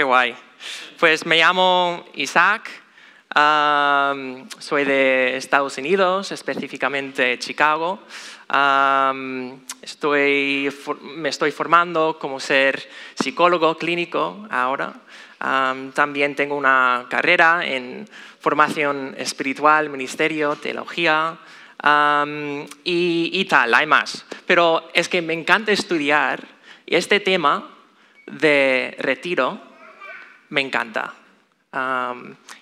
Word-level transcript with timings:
Qué 0.00 0.04
guay. 0.04 0.34
Pues 0.98 1.26
me 1.26 1.36
llamo 1.36 2.06
Isaac, 2.14 2.70
soy 4.58 4.84
de 4.86 5.36
Estados 5.36 5.76
Unidos, 5.76 6.32
específicamente 6.32 7.38
Chicago. 7.38 8.00
Estoy, 9.82 10.74
me 11.02 11.28
estoy 11.28 11.50
formando 11.50 12.18
como 12.18 12.40
ser 12.40 12.88
psicólogo 13.14 13.76
clínico 13.76 14.48
ahora. 14.50 14.94
Am, 15.38 15.92
también 15.92 16.34
tengo 16.34 16.56
una 16.56 17.04
carrera 17.10 17.60
en 17.62 18.08
formación 18.40 19.14
espiritual, 19.18 19.90
ministerio, 19.90 20.56
teología 20.56 21.36
y, 22.84 23.44
tal, 23.50 23.74
hay 23.74 23.84
más. 23.84 24.24
Pero 24.46 24.88
es 24.94 25.10
que 25.10 25.20
me 25.20 25.34
encanta 25.34 25.72
estudiar 25.72 26.42
este 26.86 27.20
tema 27.20 27.68
de 28.24 28.96
retiro 28.98 29.68
me 30.50 30.60
encanta. 30.60 31.14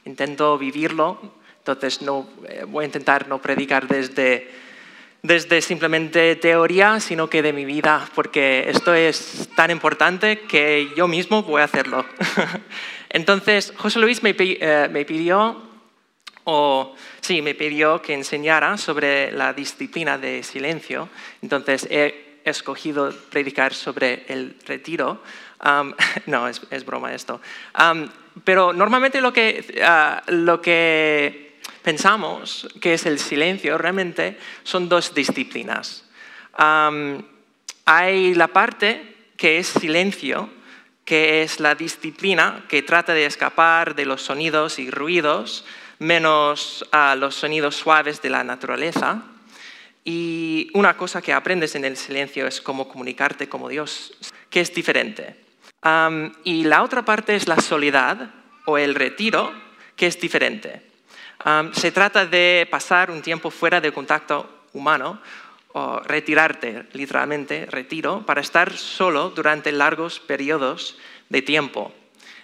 Intento 0.05 0.56
vivirlo, 0.59 1.19
entonces 1.59 2.02
no, 2.02 2.29
eh, 2.48 2.65
voy 2.66 2.84
a 2.84 2.87
intentar 2.87 3.29
no 3.29 3.41
predicar 3.41 3.88
desde, 3.88 4.51
desde 5.23 5.60
simplemente 5.60 6.37
teoría, 6.37 7.01
sino 7.01 7.29
que 7.29 7.43
de 7.43 7.52
mi 7.52 7.65
vida, 7.65 8.09
porque 8.15 8.65
esto 8.69 8.95
es 8.95 9.48
tan 9.56 9.70
importante 9.70 10.41
que 10.41 10.91
yo 10.96 11.09
mismo 11.09 11.43
voy 11.43 11.60
a 11.62 11.65
hacerlo. 11.65 12.06
entonces, 13.10 13.73
José 13.77 13.98
Luis 13.98 14.23
me, 14.23 14.34
eh, 14.38 14.88
me 14.91 15.05
pidió, 15.05 15.62
o 16.45 16.95
sí, 17.20 17.43
me 17.43 17.55
pidió 17.55 18.01
que 18.01 18.15
enseñara 18.15 18.79
sobre 18.79 19.32
la 19.32 19.52
disciplina 19.52 20.16
de 20.16 20.43
silencio, 20.43 21.09
entonces 21.43 21.87
he 21.91 22.41
escogido 22.45 23.12
predicar 23.30 23.74
sobre 23.74 24.24
el 24.29 24.57
retiro. 24.66 25.23
Am, 25.61 25.95
no, 26.27 26.48
es, 26.48 26.61
es 26.71 26.85
broma 26.85 27.15
esto. 27.15 27.41
Am, 27.75 28.11
pero 28.45 28.73
normalmente 28.73 29.21
lo 29.21 29.33
que, 29.33 29.83
ah, 29.85 30.23
lo 30.29 30.60
que 30.60 31.59
pensamos 31.82 32.69
que 32.80 32.95
es 32.95 33.07
el 33.07 33.19
silencio 33.19 33.79
realmente 33.79 34.38
son 34.63 34.88
dos 34.88 35.15
disciplinas. 35.15 36.05
Am, 36.55 37.24
hay 37.85 38.35
la 38.35 38.49
parte 38.49 39.16
que 39.37 39.59
es 39.59 39.69
silencio, 39.69 40.51
que 41.05 41.43
es 41.43 41.60
la 41.60 41.75
disciplina 41.75 42.66
que 42.69 42.82
trata 42.82 43.15
de 43.15 43.25
escapar 43.25 43.95
de 43.95 44.04
los 44.04 44.23
sonidos 44.23 44.79
y 44.79 44.91
ruidos, 44.91 45.65
menos 45.99 46.85
a 46.93 47.15
los 47.15 47.35
sonidos 47.35 47.77
suaves 47.77 48.21
de 48.21 48.30
la 48.30 48.45
naturaleza. 48.45 49.23
Y 50.04 50.71
una 50.75 50.97
cosa 50.97 51.23
que 51.23 51.32
aprendes 51.32 51.75
en 51.75 51.85
el 51.85 51.97
silencio 51.97 52.47
es 52.47 52.60
cómo 52.60 52.88
comunicarte 52.88 53.49
como 53.49 53.69
Dios, 53.69 54.13
que 54.51 54.60
es 54.60 54.75
diferente. 54.75 55.48
Am, 55.82 56.32
y 56.45 56.65
la 56.65 56.82
otra 56.82 57.04
parte 57.04 57.37
es 57.37 57.46
la 57.46 57.60
soledad 57.60 58.30
o 58.66 58.79
el 58.79 58.95
retiro, 58.95 59.52
que 59.96 60.07
es 60.07 60.20
diferente. 60.20 60.82
Am, 61.40 61.73
se 61.73 61.93
trata 61.93 62.26
de 62.26 62.66
pasar 62.70 63.10
un 63.10 63.23
tiempo 63.23 63.51
fuera 63.51 63.80
de 63.80 63.93
contacto 63.93 64.65
humano 64.72 65.20
o 65.72 66.00
retirarte, 66.00 66.87
literalmente, 66.93 67.66
retiro, 67.66 68.25
para 68.26 68.41
estar 68.41 68.76
solo 68.76 69.31
durante 69.31 69.70
largos 69.70 70.19
periodos 70.19 70.98
de 71.28 71.43
tiempo. 71.43 71.92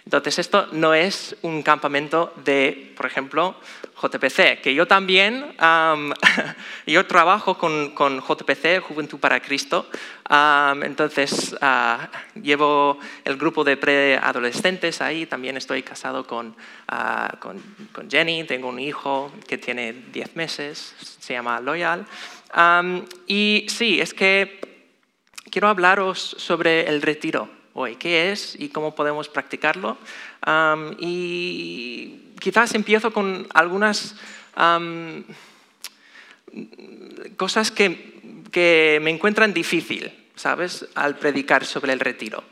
Entonces, 0.05 0.39
esto 0.39 0.69
no 0.73 0.93
es 0.93 1.35
un 1.41 1.63
campamento 1.63 2.35
de, 2.45 2.93
por 2.95 3.07
ejemplo, 3.07 3.57
JPC, 4.03 4.61
que 4.61 4.75
yo 4.75 4.87
también, 4.87 5.55
am, 5.57 6.13
yo 6.87 7.07
trabajo 7.07 7.57
con, 7.57 7.95
con 7.95 8.21
JPC, 8.21 8.83
Juventud 8.83 9.19
para 9.19 9.41
Cristo, 9.41 9.89
am, 10.25 10.83
entonces 10.83 11.57
ah, 11.63 12.11
llevo 12.35 12.99
el 13.25 13.39
grupo 13.39 13.65
de 13.65 13.79
preadolescentes 13.79 15.01
ahí, 15.01 15.25
también 15.25 15.57
estoy 15.57 15.83
casado 15.83 16.27
con, 16.27 16.55
ah, 16.89 17.39
con, 17.41 17.63
con 17.93 18.11
Jenny, 18.11 18.45
tengo 18.45 18.69
un 18.69 18.81
hijo 18.81 19.33
que 19.49 19.57
tiene 19.57 19.93
10 20.13 20.37
meses, 20.37 20.95
se 21.19 21.33
llama 21.33 21.61
Loyal, 21.61 22.07
Am, 22.57 23.05
y 23.27 23.67
sí, 23.69 24.01
es 24.01 24.15
que 24.15 24.61
quiero 25.51 25.67
hablaros 25.67 26.37
sobre 26.39 26.89
el 26.89 27.03
retiro 27.03 27.64
qué 27.99 28.31
es 28.33 28.57
y 28.59 28.69
cómo 28.69 28.95
podemos 28.95 29.29
practicarlo. 29.29 29.99
Y 30.99 32.21
quizás 32.41 32.75
empiezo 32.75 33.13
con 33.13 33.47
algunas 33.53 34.15
cosas 37.37 37.71
que, 37.71 38.15
me 39.03 39.11
encuentran 39.11 39.53
difícil, 39.53 40.13
¿sabes?, 40.37 40.87
al 40.95 41.17
predicar 41.17 41.65
sobre 41.65 41.93
el 41.93 42.01
retiro. 42.01 42.45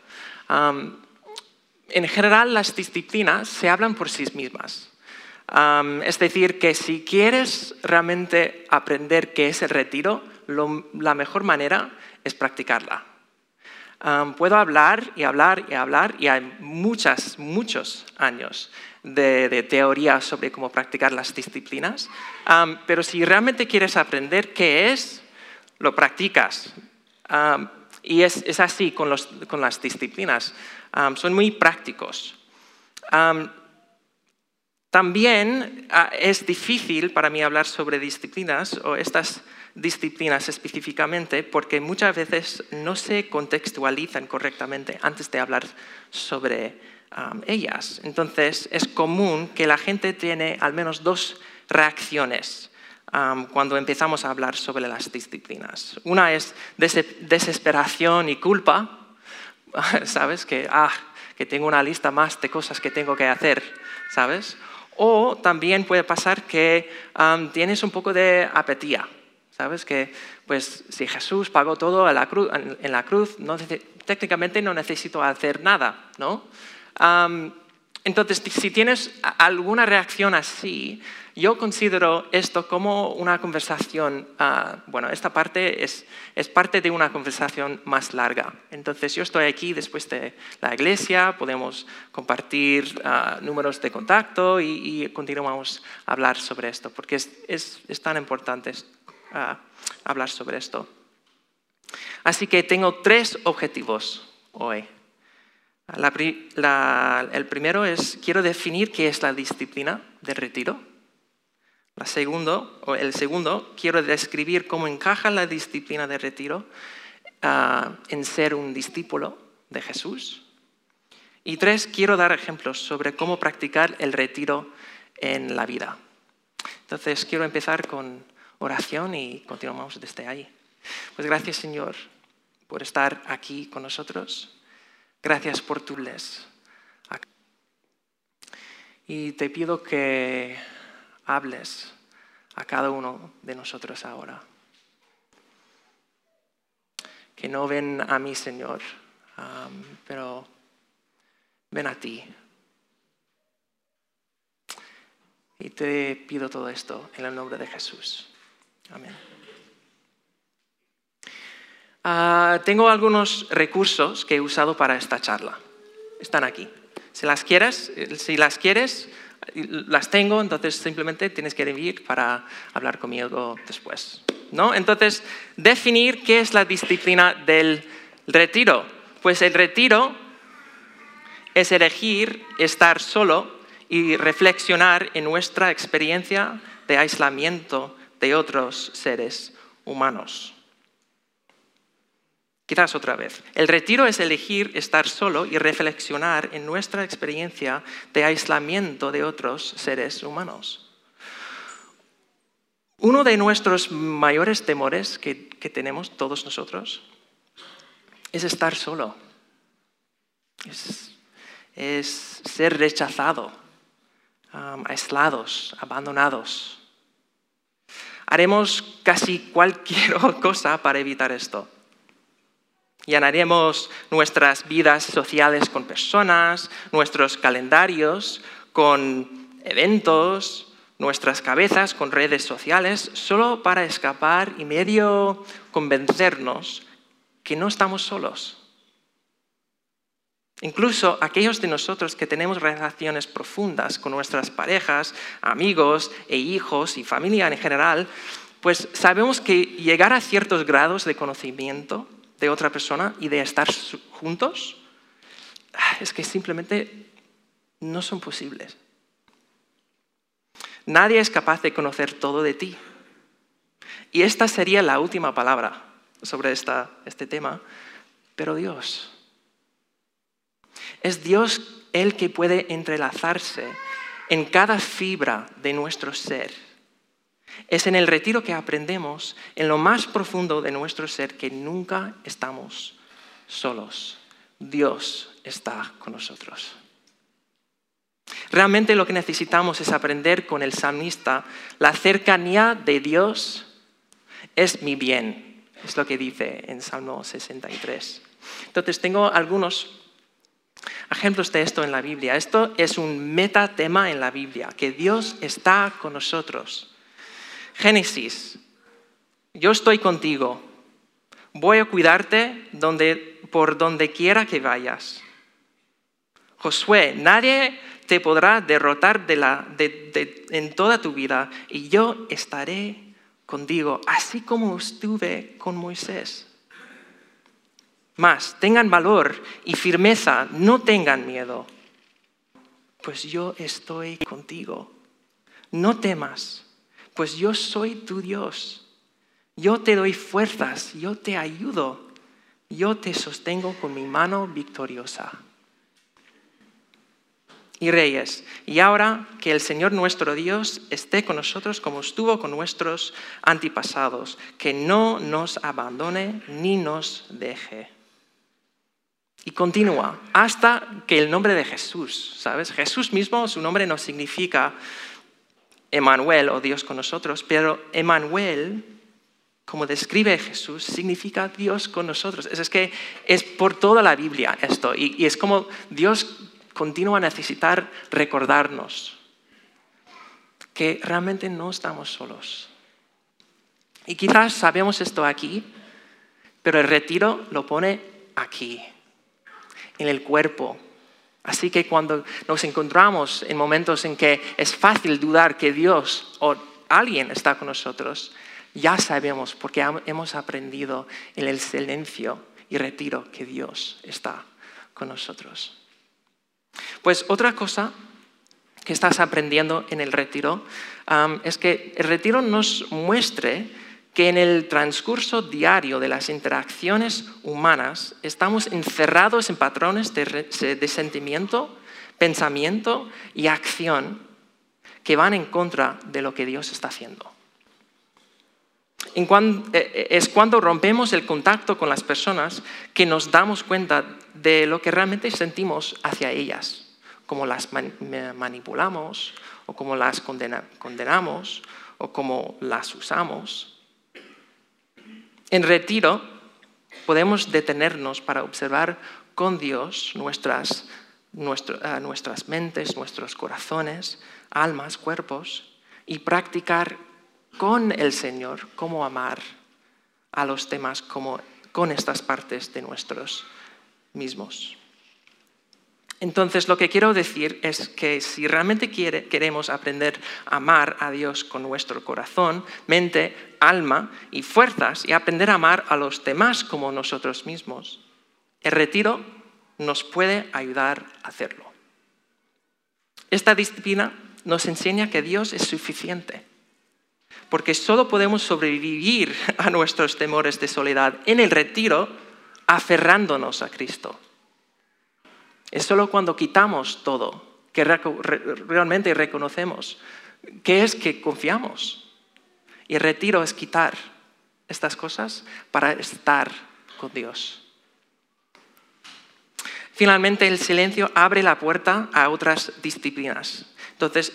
En 0.48 2.08
general, 2.08 2.54
las 2.54 2.74
disciplinas 2.74 3.48
se 3.48 3.68
hablan 3.68 3.94
por 3.94 4.10
sí 4.10 4.24
mismas. 4.34 4.90
Es 6.04 6.18
decir, 6.18 6.58
que 6.58 6.74
si 6.74 7.04
quieres 7.04 7.76
realmente 7.82 8.64
aprender 8.70 9.32
qué 9.32 9.48
es 9.48 9.62
el 9.62 9.68
retiro, 9.68 10.24
la 10.48 11.14
mejor 11.14 11.44
manera 11.44 11.90
es 12.24 12.34
practicarla. 12.34 13.11
Am, 14.04 14.34
puedo 14.34 14.56
hablar 14.56 15.12
y 15.14 15.22
hablar 15.22 15.64
y 15.68 15.74
hablar 15.74 16.16
y 16.18 16.26
hay 16.26 16.40
muchas, 16.58 17.38
muchos 17.38 18.04
años 18.16 18.70
de, 19.04 19.48
de 19.48 19.62
teoría 19.62 20.20
sobre 20.20 20.50
cómo 20.50 20.70
practicar 20.70 21.12
las 21.12 21.32
disciplinas, 21.34 22.10
Am, 22.44 22.78
pero 22.86 23.02
si 23.04 23.24
realmente 23.24 23.68
quieres 23.68 23.96
aprender 23.96 24.52
qué 24.52 24.92
es, 24.92 25.22
lo 25.78 25.94
practicas. 25.94 26.72
Am, 27.28 27.70
y 28.02 28.22
es, 28.22 28.42
es 28.44 28.58
así 28.58 28.90
con, 28.90 29.08
los- 29.08 29.28
con 29.46 29.60
las 29.60 29.80
disciplinas. 29.80 30.52
Son 31.14 31.32
muy 31.32 31.52
prácticos. 31.52 32.34
Am, 33.12 33.48
también 34.90 35.86
ah, 35.90 36.10
es 36.18 36.44
difícil 36.44 37.12
para 37.12 37.30
mí 37.30 37.42
hablar 37.42 37.66
sobre 37.66 37.98
disciplinas 37.98 38.74
o 38.84 38.96
estas 38.96 39.42
disciplinas 39.74 40.48
específicamente 40.48 41.42
porque 41.42 41.80
muchas 41.80 42.14
veces 42.14 42.64
no 42.72 42.94
se 42.96 43.28
contextualizan 43.28 44.26
correctamente 44.26 44.98
antes 45.02 45.30
de 45.30 45.38
hablar 45.40 45.64
sobre 46.10 46.78
am, 47.10 47.42
ellas. 47.46 48.00
Entonces 48.04 48.68
es 48.72 48.86
común 48.86 49.48
que 49.48 49.66
la 49.66 49.78
gente 49.78 50.12
tiene 50.12 50.58
al 50.60 50.72
menos 50.74 51.02
dos 51.02 51.40
reacciones 51.68 52.70
am, 53.10 53.46
cuando 53.46 53.76
empezamos 53.76 54.24
a 54.24 54.30
hablar 54.30 54.56
sobre 54.56 54.86
las 54.88 55.10
disciplinas. 55.10 55.98
Una 56.04 56.32
es 56.32 56.54
des- 56.76 57.06
desesperación 57.28 58.28
y 58.28 58.36
culpa, 58.36 58.98
¿sabes? 60.04 60.44
Que, 60.46 60.68
ah, 60.70 60.92
que 61.36 61.46
tengo 61.46 61.66
una 61.66 61.82
lista 61.82 62.10
más 62.10 62.38
de 62.40 62.50
cosas 62.50 62.80
que 62.80 62.90
tengo 62.90 63.16
que 63.16 63.26
hacer, 63.26 63.62
¿sabes? 64.10 64.56
O 64.96 65.36
también 65.42 65.84
puede 65.84 66.04
pasar 66.04 66.42
que 66.42 66.90
am, 67.14 67.50
tienes 67.52 67.82
un 67.82 67.90
poco 67.90 68.12
de 68.12 68.48
apetía, 68.52 69.08
¿sabes? 69.62 69.84
Que 69.84 70.12
pues 70.44 70.82
si 70.88 71.06
Jesús 71.06 71.48
pagó 71.48 71.76
todo 71.76 72.08
en 72.08 72.16
la 72.16 72.26
cruz, 72.26 72.48
en 72.52 72.90
la 72.90 73.04
cruz 73.04 73.38
no 73.38 73.56
técnicamente 74.04 74.60
no 74.60 74.74
necesito 74.74 75.22
hacer 75.22 75.60
nada, 75.62 76.10
¿no? 76.18 76.42
Am, 76.96 77.52
entonces, 78.04 78.42
si 78.50 78.72
tienes 78.72 79.12
alguna 79.38 79.86
reacción 79.86 80.34
así, 80.34 81.00
yo 81.36 81.56
considero 81.56 82.26
esto 82.32 82.66
como 82.66 83.10
una 83.14 83.40
conversación, 83.40 84.26
ah, 84.40 84.78
bueno, 84.88 85.08
esta 85.08 85.30
parte 85.32 85.84
es, 85.84 86.04
es 86.34 86.48
parte 86.48 86.80
de 86.80 86.90
una 86.90 87.12
conversación 87.12 87.80
más 87.84 88.12
larga. 88.12 88.54
Entonces, 88.72 89.14
yo 89.14 89.22
estoy 89.22 89.44
aquí 89.44 89.72
después 89.72 90.08
de 90.08 90.34
la 90.60 90.74
iglesia, 90.74 91.36
podemos 91.38 91.86
compartir 92.10 93.00
ah, 93.04 93.38
números 93.40 93.80
de 93.80 93.92
contacto 93.92 94.58
y, 94.60 95.04
y 95.04 95.08
continuamos 95.10 95.84
a 96.04 96.12
hablar 96.14 96.36
sobre 96.36 96.68
esto, 96.70 96.90
porque 96.90 97.14
es, 97.14 97.30
es- 97.46 97.78
es 97.86 98.02
tan 98.02 98.16
importante 98.16 98.72
hablar 100.04 100.30
sobre 100.30 100.58
esto. 100.58 100.88
Así 102.24 102.46
que 102.46 102.62
tengo 102.62 102.94
tres 103.02 103.38
objetivos 103.44 104.28
hoy. 104.52 104.84
El 105.88 107.46
primero 107.48 107.84
es, 107.84 108.18
quiero 108.24 108.42
definir 108.42 108.92
qué 108.92 109.08
es 109.08 109.22
la 109.22 109.34
disciplina 109.34 110.02
de 110.20 110.34
retiro. 110.34 110.80
El 111.96 112.06
segundo, 113.12 113.74
quiero 113.78 114.02
describir 114.02 114.66
cómo 114.66 114.86
encaja 114.86 115.30
la 115.30 115.46
disciplina 115.46 116.06
de 116.06 116.18
retiro 116.18 116.64
ah, 117.42 117.96
en 118.08 118.24
ser 118.24 118.54
un 118.54 118.72
discípulo 118.72 119.36
de 119.68 119.82
Jesús. 119.82 120.42
Y 121.44 121.56
tres, 121.56 121.86
quiero 121.86 122.16
dar 122.16 122.32
ejemplos 122.32 122.78
sobre 122.78 123.14
cómo 123.14 123.38
practicar 123.38 123.96
el 123.98 124.12
retiro 124.12 124.72
en 125.16 125.56
la 125.56 125.66
vida. 125.66 125.98
Entonces, 126.82 127.24
quiero 127.24 127.44
empezar 127.44 127.86
con 127.88 128.24
oración 128.62 129.14
y 129.14 129.40
continuamos 129.40 130.00
desde 130.00 130.26
ahí. 130.26 130.48
Pues 131.16 131.26
gracias, 131.26 131.56
Señor, 131.56 131.96
por 132.68 132.82
estar 132.82 133.22
aquí 133.26 133.66
con 133.66 133.82
nosotros. 133.82 134.54
Gracias 135.22 135.60
por 135.60 135.80
tu 135.80 135.96
les. 135.96 136.46
Y 139.06 139.32
te 139.32 139.50
pido 139.50 139.82
que 139.82 140.56
hables 141.26 141.92
a 142.54 142.64
cada 142.64 142.90
uno 142.90 143.34
de 143.42 143.54
nosotros 143.54 144.04
ahora. 144.04 144.42
Que 147.34 147.48
no 147.48 147.66
ven 147.66 148.00
a 148.00 148.18
mí, 148.18 148.34
Señor, 148.34 148.80
pero 150.06 150.46
ven 151.70 151.86
a 151.88 151.94
ti. 151.96 152.24
Y 155.58 155.70
te 155.70 156.16
pido 156.16 156.48
todo 156.48 156.68
esto 156.68 157.10
en 157.16 157.26
el 157.26 157.34
nombre 157.34 157.58
de 157.58 157.66
Jesús. 157.66 158.31
Amén. 158.90 159.16
Ah, 162.04 162.60
tengo 162.64 162.88
algunos 162.88 163.46
recursos 163.50 164.24
que 164.24 164.36
he 164.36 164.40
usado 164.40 164.76
para 164.76 164.96
esta 164.96 165.20
charla. 165.20 165.58
Están 166.20 166.44
aquí. 166.44 166.68
Si 167.12 167.26
las 167.26 167.44
quieres, 167.44 167.92
si 168.16 168.36
las 168.36 168.58
quieres, 168.58 169.08
las 169.54 170.10
tengo, 170.10 170.40
entonces 170.40 170.74
simplemente 170.74 171.30
tienes 171.30 171.54
que 171.54 171.64
venir 171.64 172.04
para 172.04 172.46
hablar 172.74 172.98
conmigo 172.98 173.56
después. 173.66 174.22
¿no? 174.50 174.74
Entonces, 174.74 175.22
definir 175.56 176.22
qué 176.22 176.40
es 176.40 176.54
la 176.54 176.64
disciplina 176.64 177.34
del 177.34 177.84
retiro. 178.26 178.84
Pues 179.20 179.42
el 179.42 179.54
retiro 179.54 180.14
es 181.54 181.72
elegir 181.72 182.44
estar 182.58 183.00
solo 183.00 183.60
y 183.88 184.16
reflexionar 184.16 185.10
en 185.14 185.24
nuestra 185.24 185.70
experiencia 185.70 186.60
de 186.88 186.96
aislamiento 186.96 187.96
de 188.22 188.36
otros 188.36 188.92
seres 188.94 189.52
humanos. 189.84 190.54
Quizás 192.66 192.94
otra 192.94 193.16
vez. 193.16 193.42
El 193.54 193.66
retiro 193.66 194.06
es 194.06 194.20
elegir 194.20 194.70
estar 194.74 195.08
solo 195.08 195.44
y 195.44 195.58
reflexionar 195.58 196.48
en 196.52 196.64
nuestra 196.64 197.02
experiencia 197.02 197.82
de 198.14 198.24
aislamiento 198.24 199.10
de 199.10 199.24
otros 199.24 199.74
seres 199.76 200.22
humanos. 200.22 200.88
Uno 202.98 203.24
de 203.24 203.36
nuestros 203.36 203.90
mayores 203.90 204.64
temores 204.64 205.18
que, 205.18 205.34
tenemos 205.74 206.16
todos 206.16 206.44
nosotros 206.44 207.02
es 208.30 208.44
estar 208.44 208.76
solo, 208.76 209.16
es, 210.64 211.10
ser 212.44 212.78
rechazado, 212.78 213.50
aislados, 214.52 215.74
abandonados. 215.80 216.81
Haremos 218.32 218.82
casi 219.02 219.50
cualquier 219.52 220.14
cosa 220.40 220.78
para 220.78 220.98
evitar 220.98 221.32
esto. 221.32 221.68
Llenaremos 223.04 223.90
nuestras 224.10 224.66
vidas 224.66 225.04
sociales 225.04 225.68
con 225.68 225.84
personas, 225.84 226.70
nuestros 226.92 227.36
calendarios 227.36 228.40
con 228.72 229.60
eventos, 229.64 230.72
nuestras 230.98 231.42
cabezas 231.42 231.92
con 231.92 232.10
redes 232.10 232.42
sociales, 232.42 233.10
solo 233.12 233.62
para 233.62 233.84
escapar 233.84 234.54
y 234.56 234.64
medio 234.64 235.44
convencernos 235.70 236.84
que 237.42 237.54
no 237.54 237.68
estamos 237.68 238.00
solos. 238.00 238.61
Incluso 240.62 241.18
aquellos 241.20 241.60
de 241.60 241.66
nosotros 241.66 242.14
que 242.14 242.28
tenemos 242.28 242.62
relaciones 242.62 243.26
profundas 243.26 243.98
con 243.98 244.12
nuestras 244.12 244.48
parejas, 244.48 245.12
amigos 245.40 246.12
e 246.28 246.36
hijos 246.36 246.96
y 246.98 247.04
familia 247.04 247.48
en 247.48 247.58
general, 247.58 248.06
pues 248.60 248.88
sabemos 248.92 249.40
que 249.40 249.64
llegar 249.64 250.12
a 250.12 250.20
ciertos 250.20 250.64
grados 250.64 251.04
de 251.04 251.16
conocimiento 251.16 252.08
de 252.38 252.48
otra 252.48 252.70
persona 252.70 253.14
y 253.18 253.28
de 253.28 253.40
estar 253.40 253.68
juntos, 254.12 254.76
es 256.00 256.12
que 256.12 256.22
simplemente 256.22 257.10
no 257.80 258.00
son 258.00 258.20
posibles. 258.20 258.76
Nadie 260.86 261.18
es 261.18 261.30
capaz 261.30 261.60
de 261.62 261.74
conocer 261.74 262.12
todo 262.12 262.42
de 262.44 262.54
ti. 262.54 262.76
Y 264.12 264.22
esta 264.22 264.46
sería 264.46 264.80
la 264.82 265.00
última 265.00 265.34
palabra 265.34 265.82
sobre 266.22 266.52
este 266.52 267.26
tema, 267.26 267.60
pero 268.36 268.54
Dios. 268.54 269.11
Es 271.02 271.24
Dios 271.24 271.82
el 271.92 272.16
que 272.16 272.30
puede 272.30 272.72
entrelazarse 272.72 273.66
en 274.28 274.44
cada 274.44 274.78
fibra 274.78 275.46
de 275.62 275.72
nuestro 275.72 276.14
ser 276.14 276.52
es 277.68 277.86
en 277.86 277.94
el 277.94 278.06
retiro 278.06 278.42
que 278.42 278.52
aprendemos, 278.52 279.36
en 279.56 279.68
lo 279.68 279.78
más 279.78 280.06
profundo 280.06 280.62
de 280.62 280.70
nuestro 280.70 281.08
ser, 281.08 281.36
que 281.36 281.50
nunca 281.50 282.14
estamos 282.24 282.94
solos. 283.46 284.18
Dios 284.58 285.30
está 285.44 285.92
con 285.98 286.12
nosotros. 286.12 286.72
Realmente 288.50 288.94
lo 288.94 289.06
que 289.06 289.12
necesitamos 289.12 289.80
es 289.80 289.90
aprender 289.90 290.46
con 290.46 290.62
el 290.62 290.72
salmista, 290.72 291.44
la 291.78 291.92
cercanía 291.92 292.74
de 292.74 293.00
Dios 293.00 293.66
es 294.56 294.82
mi 294.82 294.94
bien, 294.94 295.64
es 295.84 295.96
lo 295.96 296.06
que 296.06 296.18
dice 296.18 296.64
en 296.68 296.82
Salmo 296.82 297.24
63. 297.24 298.22
Entonces 298.66 299.00
tengo 299.00 299.32
algunos 299.32 300.01
ejemplos 301.12 301.52
de 301.52 301.62
esto 301.62 301.84
en 301.84 301.92
la 301.92 302.00
Biblia. 302.00 302.36
Esto 302.36 302.74
es 302.76 302.98
un 302.98 303.34
metatema 303.34 304.10
en 304.10 304.20
la 304.20 304.30
Biblia, 304.30 304.68
que 304.76 304.92
Dios 304.92 305.36
está 305.40 305.92
con 306.00 306.12
nosotros. 306.12 306.90
Génesis, 307.74 308.58
yo 309.54 309.70
estoy 309.70 309.98
contigo, 309.98 310.62
voy 311.52 311.78
a 311.78 311.84
cuidarte 311.84 312.68
por 313.50 313.78
donde 313.78 314.12
quiera 314.12 314.46
que 314.46 314.60
vayas. 314.60 315.22
Josué, 316.56 317.14
nadie 317.16 317.78
te 318.06 318.20
podrá 318.20 318.60
derrotar 318.60 319.26
en 319.28 320.74
toda 320.74 321.00
tu 321.00 321.12
vida 321.12 321.50
y 321.68 321.88
yo 321.88 322.26
estaré 322.30 323.14
contigo, 323.46 324.00
así 324.06 324.42
como 324.42 324.76
estuve 324.76 325.56
con 325.58 325.76
Moisés. 325.76 326.51
Más, 328.22 328.56
tengan 328.60 328.88
valor 328.88 329.34
y 329.64 329.74
firmeza, 329.74 330.46
no 330.52 330.80
tengan 330.80 331.26
miedo, 331.26 331.66
pues 333.02 333.24
yo 333.24 333.54
estoy 333.58 334.16
contigo. 334.18 334.92
No 335.72 335.98
temas 335.98 336.62
pues 337.14 337.36
yo 337.36 337.54
soy 337.54 337.94
tu 337.94 338.20
Dios. 338.20 338.86
Yo 339.56 339.80
te 339.80 339.96
doy 339.96 340.12
fuerzas, 340.12 340.94
yo 340.94 341.16
te 341.16 341.36
ayudo, 341.36 342.08
yo 342.70 342.96
te 342.96 343.12
sostengo 343.12 343.74
con 343.80 343.94
mi 343.94 344.04
mano 344.04 344.46
victoriosa. 344.46 345.30
Y 347.78 347.90
reyes, 347.90 348.44
y 348.64 348.78
ahora 348.78 349.28
que 349.40 349.50
el 349.50 349.60
Señor 349.60 349.92
nuestro 349.92 350.34
Dios 350.34 350.82
esté 350.90 351.24
con 351.24 351.36
nosotros 351.36 351.80
como 351.80 352.00
estuvo 352.00 352.38
con 352.38 352.52
nuestros 352.52 353.12
antepasados, 353.42 354.38
que 354.56 354.72
no 354.72 355.18
nos 355.18 355.58
abandone 355.64 356.42
ni 356.46 356.76
nos 356.76 357.26
deje. 357.28 357.90
Y 359.44 359.50
continúa 359.50 360.20
hasta 360.32 361.02
que 361.06 361.18
el 361.18 361.30
nombre 361.30 361.54
de 361.54 361.64
Jesús, 361.64 362.36
¿sabes? 362.38 362.72
Jesús 362.72 363.12
mismo, 363.12 363.48
su 363.48 363.60
nombre 363.60 363.86
no 363.86 363.98
significa 363.98 364.74
Emanuel 365.90 366.48
o 366.48 366.60
Dios 366.60 366.84
con 366.84 366.96
nosotros, 366.96 367.42
pero 367.42 367.82
Emanuel, 367.92 368.84
como 369.64 369.86
describe 369.86 370.38
Jesús, 370.38 370.84
significa 370.84 371.48
Dios 371.48 371.88
con 371.88 372.06
nosotros. 372.06 372.46
Es, 372.46 372.70
que 372.70 372.92
es 373.26 373.42
por 373.42 373.74
toda 373.74 374.00
la 374.02 374.14
Biblia 374.14 374.56
esto 374.62 374.94
y, 374.94 375.16
y 375.18 375.26
es 375.26 375.36
como 375.36 375.66
Dios 375.90 376.36
continúa 376.72 377.18
a 377.18 377.20
necesitar 377.20 377.90
recordarnos 378.10 379.18
que 380.72 381.00
realmente 381.02 381.48
no 381.48 381.70
estamos 381.70 382.12
solos. 382.12 382.68
Y 384.06 384.14
quizás 384.14 384.52
sabemos 384.52 385.00
esto 385.00 385.24
aquí, 385.24 385.64
pero 386.62 386.80
el 386.80 386.88
retiro 386.88 387.44
lo 387.50 387.66
pone 387.66 388.00
aquí, 388.34 388.82
en 389.98 390.08
el 390.08 390.22
cuerpo, 390.22 390.78
Así 391.44 391.70
que 391.70 391.88
cuando 391.88 392.24
nos 392.46 392.62
encontramos 392.62 393.44
en 393.48 393.56
momentos 393.56 394.04
en 394.04 394.16
que 394.16 394.40
es 394.56 394.74
fácil 394.76 395.18
dudar 395.18 395.56
que 395.56 395.72
Dios 395.72 396.36
o 396.38 396.54
alguien 396.88 397.30
está 397.32 397.56
con 397.56 397.66
nosotros, 397.66 398.32
ya 398.74 398.96
sabemos 398.98 399.54
porque 399.54 399.84
hemos 400.06 400.34
aprendido 400.34 401.08
en 401.34 401.48
el 401.48 401.58
silencio 401.58 402.38
y 402.70 402.78
retiro 402.78 403.30
que 403.32 403.44
Dios 403.44 403.98
está 404.04 404.44
con 404.94 405.08
nosotros. 405.08 405.76
Pues 407.02 407.24
otra 407.28 407.54
cosa 407.54 407.92
que 408.84 408.92
estás 408.92 409.18
aprendiendo 409.18 409.84
en 409.90 410.00
el 410.00 410.12
retiro 410.12 410.64
es 411.42 411.58
que 411.58 411.92
el 411.96 412.04
retiro 412.04 412.40
nos 412.40 412.90
muestre 412.92 413.68
que 414.14 414.28
en 414.28 414.36
el 414.36 414.68
transcurso 414.68 415.42
diario 415.42 415.98
de 415.98 416.08
las 416.08 416.28
interacciones 416.28 417.24
humanas 417.42 418.14
estamos 418.22 418.66
encerrados 418.66 419.48
en 419.48 419.56
patrones 419.56 420.12
de, 420.14 420.88
sentimiento, 420.88 421.74
pensamiento 422.18 423.08
y 423.34 423.46
acción 423.46 424.20
que 425.02 425.16
van 425.16 425.34
en 425.34 425.46
contra 425.46 425.98
de 426.06 426.22
lo 426.22 426.34
que 426.34 426.44
Dios 426.44 426.72
está 426.72 426.88
haciendo. 426.88 427.30
Eh, 429.14 429.26
eh, 429.72 430.06
es 430.10 430.28
cuando 430.28 430.60
rompemos 430.60 431.12
el 431.12 431.26
contacto 431.26 431.76
con 431.76 431.88
las 431.88 432.02
personas 432.02 432.62
que 432.94 433.06
nos 433.06 433.30
damos 433.30 433.64
cuenta 433.64 434.04
de 434.34 434.66
lo 434.66 434.80
que 434.80 434.90
realmente 434.90 435.30
sentimos 435.30 435.96
hacia 436.02 436.30
ellas, 436.30 436.96
como 437.26 437.46
las 437.46 437.70
manipulamos 437.72 439.34
o 439.66 439.74
como 439.74 439.96
las 439.96 440.20
condenamos 440.20 441.62
o 441.98 442.12
como 442.12 442.56
las 442.60 442.94
usamos. 442.94 443.71
En 445.52 445.62
retiro 445.62 446.22
podemos 447.04 447.52
detenernos 447.52 448.22
para 448.22 448.42
observar 448.42 448.96
con 449.34 449.58
Dios 449.58 450.12
nuestras 450.14 450.88
nuestras 451.32 452.48
mentes, 452.48 452.96
nuestros 452.96 453.34
corazones, 453.34 454.20
almas, 454.50 454.98
cuerpos, 454.98 455.64
y 456.04 456.20
practicar 456.20 456.96
con 457.58 457.92
el 457.92 458.12
Señor 458.12 458.68
cómo 458.76 459.04
amar 459.04 459.40
a 460.32 460.44
los 460.44 460.68
demás 460.68 461.02
como, 461.02 461.40
con 461.70 461.90
estas 461.90 462.22
partes 462.22 462.72
de 462.72 462.82
nuestros 462.82 463.44
mismos. 464.12 464.76
Entonces, 466.22 466.68
lo 466.68 466.78
que 466.78 466.88
quiero 466.88 467.14
decir 467.14 467.58
es 467.64 467.88
que 467.88 468.20
si 468.20 468.46
realmente 468.46 468.92
queremos 468.92 469.68
aprender 469.68 470.20
a 470.46 470.58
amar 470.58 470.96
a 471.00 471.10
Dios 471.10 471.42
con 471.42 471.64
nuestro 471.64 472.04
corazón, 472.04 472.64
mente, 472.86 473.56
alma 473.58 474.12
y 474.30 474.42
fuerzas 474.42 475.02
y 475.04 475.14
aprender 475.14 475.50
a 475.50 475.54
amar 475.54 475.84
a 475.88 475.96
los 475.96 476.22
demás 476.22 476.62
como 476.62 476.92
nosotros 476.92 477.44
mismos, 477.44 477.98
el 478.60 478.70
retiro 478.70 479.20
nos 479.78 480.04
puede 480.04 480.48
ayudar 480.52 481.06
a 481.24 481.28
hacerlo. 481.28 481.64
Esta 483.32 483.56
disciplina 483.56 484.12
nos 484.44 484.66
enseña 484.66 485.10
que 485.10 485.22
Dios 485.22 485.52
es 485.52 485.62
suficiente, 485.62 486.46
porque 487.48 487.74
solo 487.74 488.06
podemos 488.06 488.44
sobrevivir 488.44 489.34
a 489.58 489.70
nuestros 489.70 490.16
temores 490.16 490.60
de 490.60 490.68
soledad 490.68 491.18
en 491.26 491.40
el 491.40 491.50
retiro 491.50 492.08
aferrándonos 492.68 493.60
a 493.62 493.70
Cristo. 493.70 494.20
Es 495.72 495.84
solo 495.84 496.08
cuando 496.08 496.36
quitamos 496.36 497.02
todo 497.02 497.50
que 497.72 497.82
realmente 497.82 499.14
reconocemos 499.14 499.98
que 500.62 500.84
es 500.84 500.94
que 500.94 501.20
confiamos. 501.20 502.04
Y 502.88 502.98
retiro 502.98 503.42
es 503.42 503.54
quitar 503.54 503.96
estas 504.68 504.96
cosas 504.96 505.44
para 505.70 505.92
estar 505.92 506.50
con 506.98 507.12
Dios. 507.12 507.62
Finalmente, 509.94 510.46
el 510.46 510.58
silencio 510.58 511.10
abre 511.14 511.42
la 511.42 511.58
puerta 511.58 512.08
a 512.12 512.28
otras 512.28 512.72
disciplinas. 512.82 513.66
Entonces, 513.92 514.32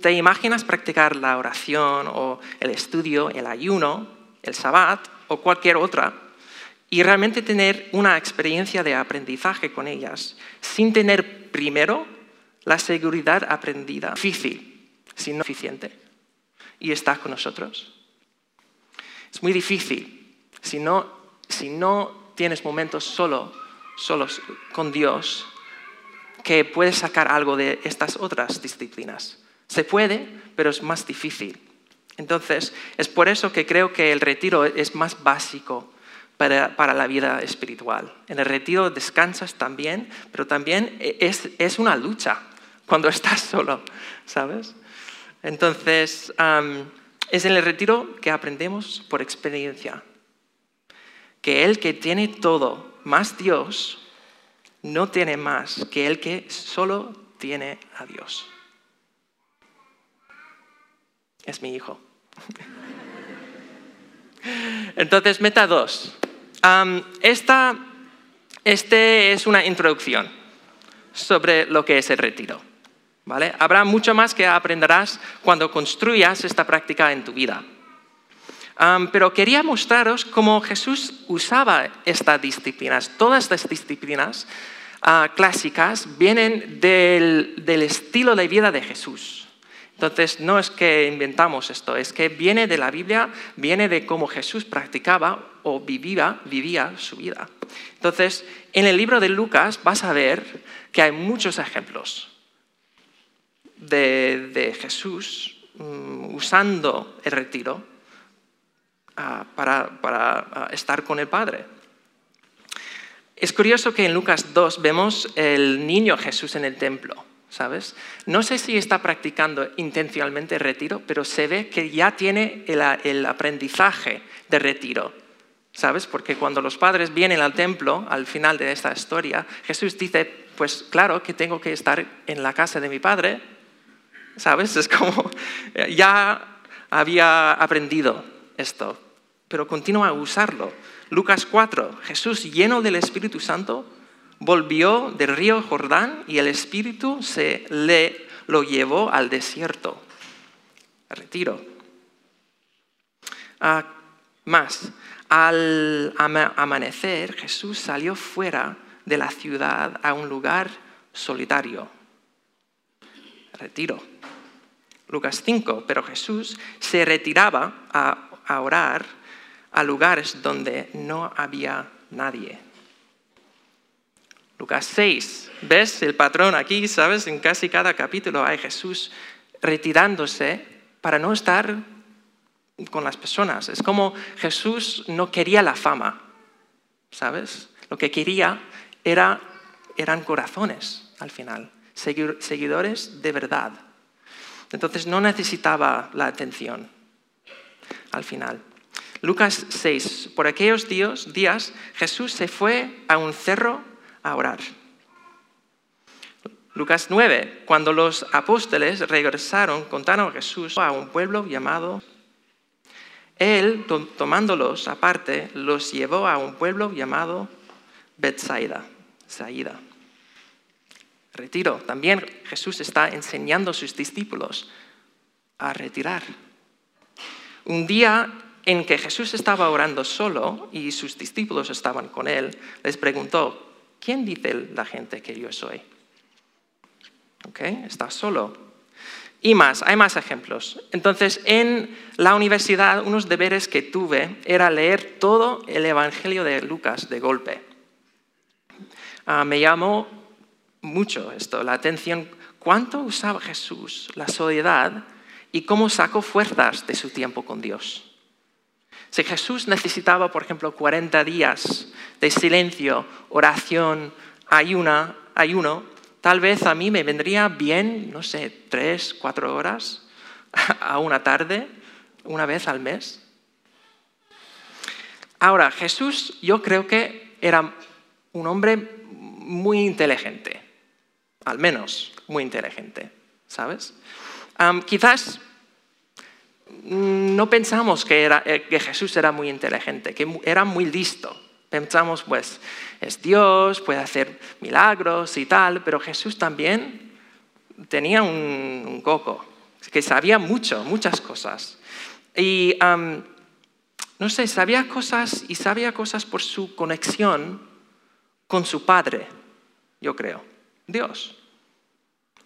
¿te 0.00 0.12
imaginas 0.12 0.64
practicar 0.64 1.16
la 1.16 1.36
oración 1.38 2.08
o 2.08 2.40
el 2.60 2.70
estudio, 2.70 3.30
el 3.30 3.46
ayuno, 3.46 4.06
el 4.42 4.54
sabbat 4.54 5.06
o 5.28 5.38
cualquier 5.38 5.76
otra 5.76 6.14
y 6.92 7.02
realmente 7.02 7.40
tener 7.40 7.88
una 7.92 8.18
experiencia 8.18 8.82
de 8.82 8.94
aprendizaje 8.94 9.72
con 9.72 9.88
ellas 9.88 10.36
sin 10.60 10.92
tener 10.92 11.50
primero 11.50 12.06
la 12.64 12.78
seguridad 12.78 13.46
aprendida? 13.48 14.12
Difícil, 14.12 14.90
si 15.14 15.32
no 15.32 15.40
eficiente. 15.40 15.90
Y 16.78 16.92
está 16.92 17.16
con 17.16 17.30
nosotros. 17.30 17.94
Es 19.32 19.42
muy 19.42 19.54
difícil 19.54 20.36
si 20.60 20.80
no, 20.80 21.06
si 21.48 21.70
no 21.70 22.34
tienes 22.34 22.62
momentos 22.62 23.04
solo 23.04 23.54
solos 23.96 24.42
con 24.72 24.92
Dios 24.92 25.46
que 26.44 26.66
puedes 26.66 26.96
sacar 26.96 27.28
algo 27.28 27.56
de 27.56 27.80
estas 27.84 28.16
otras 28.16 28.60
disciplinas. 28.60 29.38
Se 29.66 29.84
puede, 29.84 30.28
pero 30.56 30.68
es 30.68 30.82
más 30.82 31.06
difícil. 31.06 31.58
Entonces, 32.18 32.74
es 32.98 33.08
por 33.08 33.30
eso 33.30 33.50
que 33.50 33.64
creo 33.64 33.94
que 33.94 34.12
el 34.12 34.20
retiro 34.20 34.66
es 34.66 34.94
más 34.94 35.22
básico 35.22 35.88
para, 36.48 36.94
la 36.94 37.06
vida 37.06 37.40
espiritual. 37.40 38.12
En 38.28 38.38
el 38.38 38.44
retiro 38.44 38.90
descansas 38.90 39.54
también, 39.54 40.08
pero 40.30 40.46
también 40.46 40.96
es, 41.00 41.48
es 41.58 41.78
una 41.78 41.96
lucha 41.96 42.40
cuando 42.86 43.08
estás 43.10 43.40
solo, 43.40 43.82
¿sabes? 44.26 44.74
Entonces, 45.42 46.32
es 47.30 47.44
en 47.44 47.52
el 47.52 47.62
retiro 47.62 48.16
que 48.20 48.30
aprendemos 48.30 49.02
por 49.08 49.22
experiencia 49.22 50.02
que 51.40 51.64
el 51.64 51.80
que 51.80 51.92
tiene 51.92 52.28
todo 52.28 52.94
más 53.02 53.36
Dios 53.36 53.98
no 54.82 55.08
tiene 55.08 55.36
más 55.36 55.84
que 55.90 56.06
el 56.06 56.20
que 56.20 56.46
solo 56.48 57.12
tiene 57.38 57.80
a 57.96 58.06
Dios. 58.06 58.46
Es 61.44 61.60
mi 61.62 61.74
hijo. 61.74 62.00
Entonces, 64.96 65.40
meta 65.40 65.66
2. 66.62 67.04
esta 67.20 67.76
este 68.64 69.32
es 69.32 69.46
una 69.46 69.64
introducción 69.64 70.30
sobre 71.12 71.66
lo 71.66 71.84
que 71.84 71.98
es 71.98 72.10
el 72.10 72.18
retiro. 72.18 72.60
¿vale? 73.24 73.52
Habrá 73.58 73.84
mucho 73.84 74.14
más 74.14 74.34
que 74.34 74.46
aprenderás 74.46 75.18
cuando 75.42 75.70
construyas 75.70 76.44
esta 76.44 76.64
práctica 76.64 77.12
en 77.12 77.24
tu 77.24 77.32
vida 77.32 77.62
pero 79.12 79.32
quería 79.32 79.62
mostraros 79.62 80.24
cómo 80.24 80.60
Jesús 80.60 81.24
usaba 81.28 81.88
estas 82.04 82.40
disciplinas. 82.40 83.10
Todas 83.16 83.44
estas 83.44 83.68
disciplinas 83.68 84.46
ah, 85.02 85.30
clásicas 85.36 86.18
vienen 86.18 86.80
del, 86.80 87.64
estilo 87.66 88.34
de 88.34 88.48
vida 88.48 88.72
de 88.72 88.82
Jesús. 88.82 89.41
Entonces, 90.02 90.40
no 90.40 90.58
es 90.58 90.68
que 90.68 91.06
inventamos 91.06 91.70
esto, 91.70 91.96
es 91.96 92.12
que 92.12 92.28
viene 92.28 92.66
de 92.66 92.76
la 92.76 92.90
Biblia, 92.90 93.28
viene 93.54 93.88
de 93.88 94.04
cómo 94.04 94.26
Jesús 94.26 94.64
practicaba 94.64 95.48
o 95.62 95.78
vivía, 95.78 96.40
vivía 96.44 96.94
su 96.98 97.16
vida. 97.16 97.48
Entonces, 97.94 98.44
en 98.72 98.86
el 98.86 98.96
libro 98.96 99.20
de 99.20 99.28
Lucas 99.28 99.78
vas 99.84 100.02
a 100.02 100.12
ver 100.12 100.44
que 100.90 101.02
hay 101.02 101.12
muchos 101.12 101.60
ejemplos 101.60 102.32
de, 103.76 104.76
Jesús 104.80 105.56
mm, 105.74 106.34
usando 106.34 107.20
el 107.22 107.30
retiro 107.30 107.84
para, 109.54 110.68
estar 110.72 111.04
con 111.04 111.20
el 111.20 111.28
Padre. 111.28 111.64
Es 113.36 113.52
curioso 113.52 113.94
que 113.94 114.06
en 114.06 114.14
Lucas 114.14 114.52
2 114.52 114.82
vemos 114.82 115.32
el 115.36 115.86
niño 115.86 116.16
Jesús 116.16 116.56
en 116.56 116.64
el 116.64 116.76
templo, 116.76 117.24
¿sabes? 117.52 117.94
No 118.24 118.42
sé 118.42 118.56
si 118.56 118.78
está 118.78 119.02
practicando 119.02 119.68
intencionalmente 119.76 120.58
retiro, 120.58 121.02
pero 121.06 121.22
se 121.22 121.46
ve 121.46 121.68
que 121.68 121.90
ya 121.90 122.16
tiene 122.16 122.64
el, 122.66 123.26
aprendizaje 123.26 124.22
de 124.48 124.58
retiro, 124.58 125.12
¿sabes? 125.70 126.06
Porque 126.06 126.36
cuando 126.36 126.62
los 126.62 126.78
padres 126.78 127.12
vienen 127.12 127.40
al 127.40 127.52
templo, 127.52 128.06
al 128.08 128.24
final 128.24 128.56
de 128.56 128.72
esta 128.72 128.90
historia, 128.92 129.46
Jesús 129.64 129.98
dice, 129.98 130.46
pues 130.56 130.86
claro 130.88 131.22
que 131.22 131.34
tengo 131.34 131.60
que 131.60 131.74
estar 131.74 132.22
en 132.26 132.42
la 132.42 132.54
casa 132.54 132.80
de 132.80 132.88
mi 132.88 132.98
padre, 132.98 133.42
¿sabes? 134.38 134.74
Es 134.76 134.88
como, 134.88 135.30
ya 135.90 136.58
había 136.88 137.52
aprendido 137.52 138.24
esto, 138.56 138.98
pero 139.48 139.66
continúa 139.66 140.08
a 140.08 140.12
usarlo. 140.14 140.72
Lucas 141.10 141.44
4, 141.44 141.98
Jesús 142.04 142.44
lleno 142.44 142.80
del 142.80 142.94
Espíritu 142.96 143.40
Santo 143.40 143.84
volvió 144.44 145.12
del 145.12 145.36
río 145.36 145.62
Jordán 145.62 146.24
y 146.26 146.38
el 146.38 146.46
Espíritu 146.46 147.22
se 147.22 147.64
le 147.70 148.26
lo 148.46 148.62
llevó 148.62 149.10
al 149.10 149.30
desierto. 149.30 150.02
Retiro. 151.08 151.60
Ah, 153.60 153.84
más, 154.44 154.90
al 155.28 156.12
amanecer 156.16 157.34
Jesús 157.34 157.78
salió 157.78 158.14
fuera 158.14 158.76
de 159.04 159.16
la 159.16 159.30
ciudad 159.30 160.00
a 160.02 160.12
un 160.12 160.28
lugar 160.28 160.70
solitario. 161.12 161.88
Retiro. 163.58 164.02
Lucas 165.08 165.42
5, 165.44 165.84
pero 165.86 166.02
Jesús 166.02 166.58
se 166.80 167.04
retiraba 167.04 167.86
a 167.92 168.32
a 168.46 168.60
orar 168.60 169.04
a 169.72 169.82
lugares 169.82 170.42
donde 170.42 170.90
no 170.94 171.32
había 171.36 171.88
nadie. 172.10 172.58
Lucas 174.62 174.86
6, 174.94 175.50
¿ves 175.62 176.02
el 176.02 176.14
patrón 176.14 176.54
aquí? 176.54 176.86
¿Sabes? 176.86 177.26
En 177.26 177.40
casi 177.40 177.68
cada 177.68 177.94
capítulo 177.94 178.44
hay 178.44 178.58
Jesús 178.58 179.10
retirándose 179.60 180.64
para 181.00 181.18
no 181.18 181.32
estar 181.32 181.78
con 182.92 183.02
las 183.02 183.16
personas. 183.16 183.68
Es 183.68 183.82
como 183.82 184.14
Jesús 184.36 185.02
no 185.08 185.32
quería 185.32 185.62
la 185.62 185.74
fama, 185.74 186.22
¿sabes? 187.10 187.70
Lo 187.90 187.98
que 187.98 188.12
quería 188.12 188.62
era, 189.02 189.40
eran 189.96 190.22
corazones 190.22 191.10
al 191.18 191.32
final, 191.32 191.72
seguidores 191.94 193.20
de 193.20 193.32
verdad. 193.32 193.72
Entonces 194.70 195.08
no 195.08 195.20
necesitaba 195.20 196.08
la 196.12 196.26
atención 196.26 196.88
al 198.12 198.22
final. 198.22 198.62
Lucas 199.22 199.66
6. 199.70 200.30
Por 200.36 200.46
aquellos 200.46 200.86
días, 200.88 201.72
Jesús 201.96 202.32
se 202.32 202.46
fue 202.46 203.02
a 203.08 203.18
un 203.18 203.32
cerro 203.32 203.90
a 204.22 204.36
orar. 204.36 204.60
Lucas 206.74 207.06
9. 207.10 207.64
Cuando 207.66 207.92
los 207.92 208.26
apóstoles 208.32 209.00
regresaron, 209.08 209.84
contaron 209.84 210.30
a 210.30 210.32
Jesús 210.32 210.78
a 210.78 210.90
un 210.92 211.08
pueblo 211.08 211.46
llamado... 211.46 212.02
Él, 213.38 213.86
tomándolos 214.16 214.86
aparte, 214.86 215.50
los 215.54 215.90
llevó 215.90 216.28
a 216.28 216.38
un 216.38 216.54
pueblo 216.54 216.92
llamado 216.92 217.48
Bethsaida. 218.16 218.84
Saída. 219.26 219.80
Retiro. 221.32 221.82
También 221.84 222.24
Jesús 222.44 222.80
está 222.80 223.08
enseñando 223.08 223.72
a 223.72 223.74
sus 223.74 223.96
discípulos 223.96 224.70
a 225.58 225.72
retirar 225.72 226.22
un 227.64 227.86
día 227.86 228.32
en 228.64 228.84
que 228.84 228.98
Jesús 228.98 229.34
estaba 229.34 229.70
orando 229.70 230.04
solo 230.04 230.68
y 230.72 230.92
sus 230.92 231.18
discípulos 231.18 231.70
estaban 231.70 232.08
con 232.08 232.28
él, 232.28 232.56
les 232.82 232.96
preguntó, 232.96 233.71
¿quién 234.02 234.24
dice 234.24 234.68
la 234.74 234.84
gente 234.84 235.22
que 235.22 235.38
yo 235.38 235.52
soy? 235.52 235.80
¿Okay? 237.48 237.84
Estás 237.86 238.14
solo. 238.14 238.56
Y 239.40 239.54
más, 239.54 239.82
hay 239.82 239.96
más 239.96 240.16
ejemplos. 240.16 240.80
Entonces, 240.92 241.40
en 241.44 241.96
la 242.16 242.34
universidad, 242.34 243.04
unos 243.04 243.28
deberes 243.28 243.66
que 243.66 243.82
tuve 243.82 244.36
era 244.44 244.70
leer 244.70 245.16
todo 245.18 245.64
el 245.66 245.84
Evangelio 245.84 246.44
de 246.44 246.62
Lucas 246.62 247.08
de 247.08 247.18
golpe. 247.18 247.60
Ah, 249.26 249.44
me 249.44 249.58
llamó 249.58 250.06
mucho 250.80 251.32
esto, 251.32 251.62
la 251.62 251.72
atención, 251.72 252.28
cuánto 252.58 253.00
usaba 253.00 253.40
Jesús 253.40 254.10
la 254.14 254.28
soledad 254.28 255.04
y 255.52 255.62
cómo 255.62 255.88
sacó 255.88 256.22
fuerzas 256.22 256.86
de 256.86 256.94
su 256.94 257.10
tiempo 257.10 257.44
con 257.44 257.60
Dios. 257.60 258.11
Si 259.12 259.22
Jesús 259.24 259.68
necesitaba, 259.68 260.32
por 260.32 260.42
ejemplo, 260.42 260.74
40 260.74 261.22
días 261.24 261.92
de 262.18 262.30
silencio, 262.30 263.04
oración, 263.28 264.14
ayuna, 264.46 265.14
ayuno, 265.34 265.84
tal 266.22 266.40
vez 266.40 266.62
a 266.62 266.74
mí 266.74 266.90
me 266.90 267.02
vendría 267.02 267.48
bien, 267.48 268.10
no 268.10 268.22
sé, 268.22 268.48
tres, 268.70 269.12
cuatro 269.12 269.54
horas 269.54 270.08
a 270.80 270.98
una 270.98 271.22
tarde, 271.22 271.68
una 272.24 272.46
vez 272.46 272.66
al 272.68 272.80
mes. 272.80 273.22
Ahora, 275.38 275.70
Jesús 275.70 276.38
yo 276.40 276.62
creo 276.62 276.86
que 276.86 277.36
era 277.42 277.74
un 278.32 278.46
hombre 278.46 278.76
muy 279.10 279.80
inteligente, 279.80 280.58
al 281.44 281.58
menos 281.58 282.14
muy 282.28 282.44
inteligente, 282.44 283.12
¿sabes? 283.46 283.92
quizás 284.86 285.38
no 286.84 287.48
pensamos 287.48 288.06
eh, 288.08 288.66
que 288.68 288.80
Jesús 288.80 289.16
era 289.16 289.32
muy 289.32 289.48
inteligente, 289.48 290.14
que 290.14 290.40
era 290.44 290.64
muy 290.64 290.86
listo. 290.86 291.38
Pensamos, 291.68 292.22
pues, 292.22 292.60
es 293.00 293.22
Dios, 293.22 293.80
puede 293.80 294.00
hacer 294.00 294.38
milagros 294.60 295.36
y 295.36 295.46
tal, 295.46 295.82
pero 295.82 296.00
Jesús 296.00 296.36
también 296.36 297.12
tenía 297.88 298.22
un, 298.22 299.00
coco, 299.02 299.44
que 299.90 300.02
sabía 300.02 300.38
mucho, 300.38 300.84
muchas 300.84 301.20
cosas. 301.20 301.78
Y, 302.36 302.76
no 304.18 304.28
sé, 304.28 304.46
sabía 304.46 304.88
cosas 304.88 305.44
y 305.48 305.54
sabía 305.54 305.92
cosas 305.92 306.26
por 306.26 306.42
su 306.42 306.74
conexión 306.74 307.60
con 308.46 308.66
su 308.66 308.84
Padre, 308.84 309.26
yo 310.00 310.14
creo, 310.14 310.44
Dios. 310.86 311.36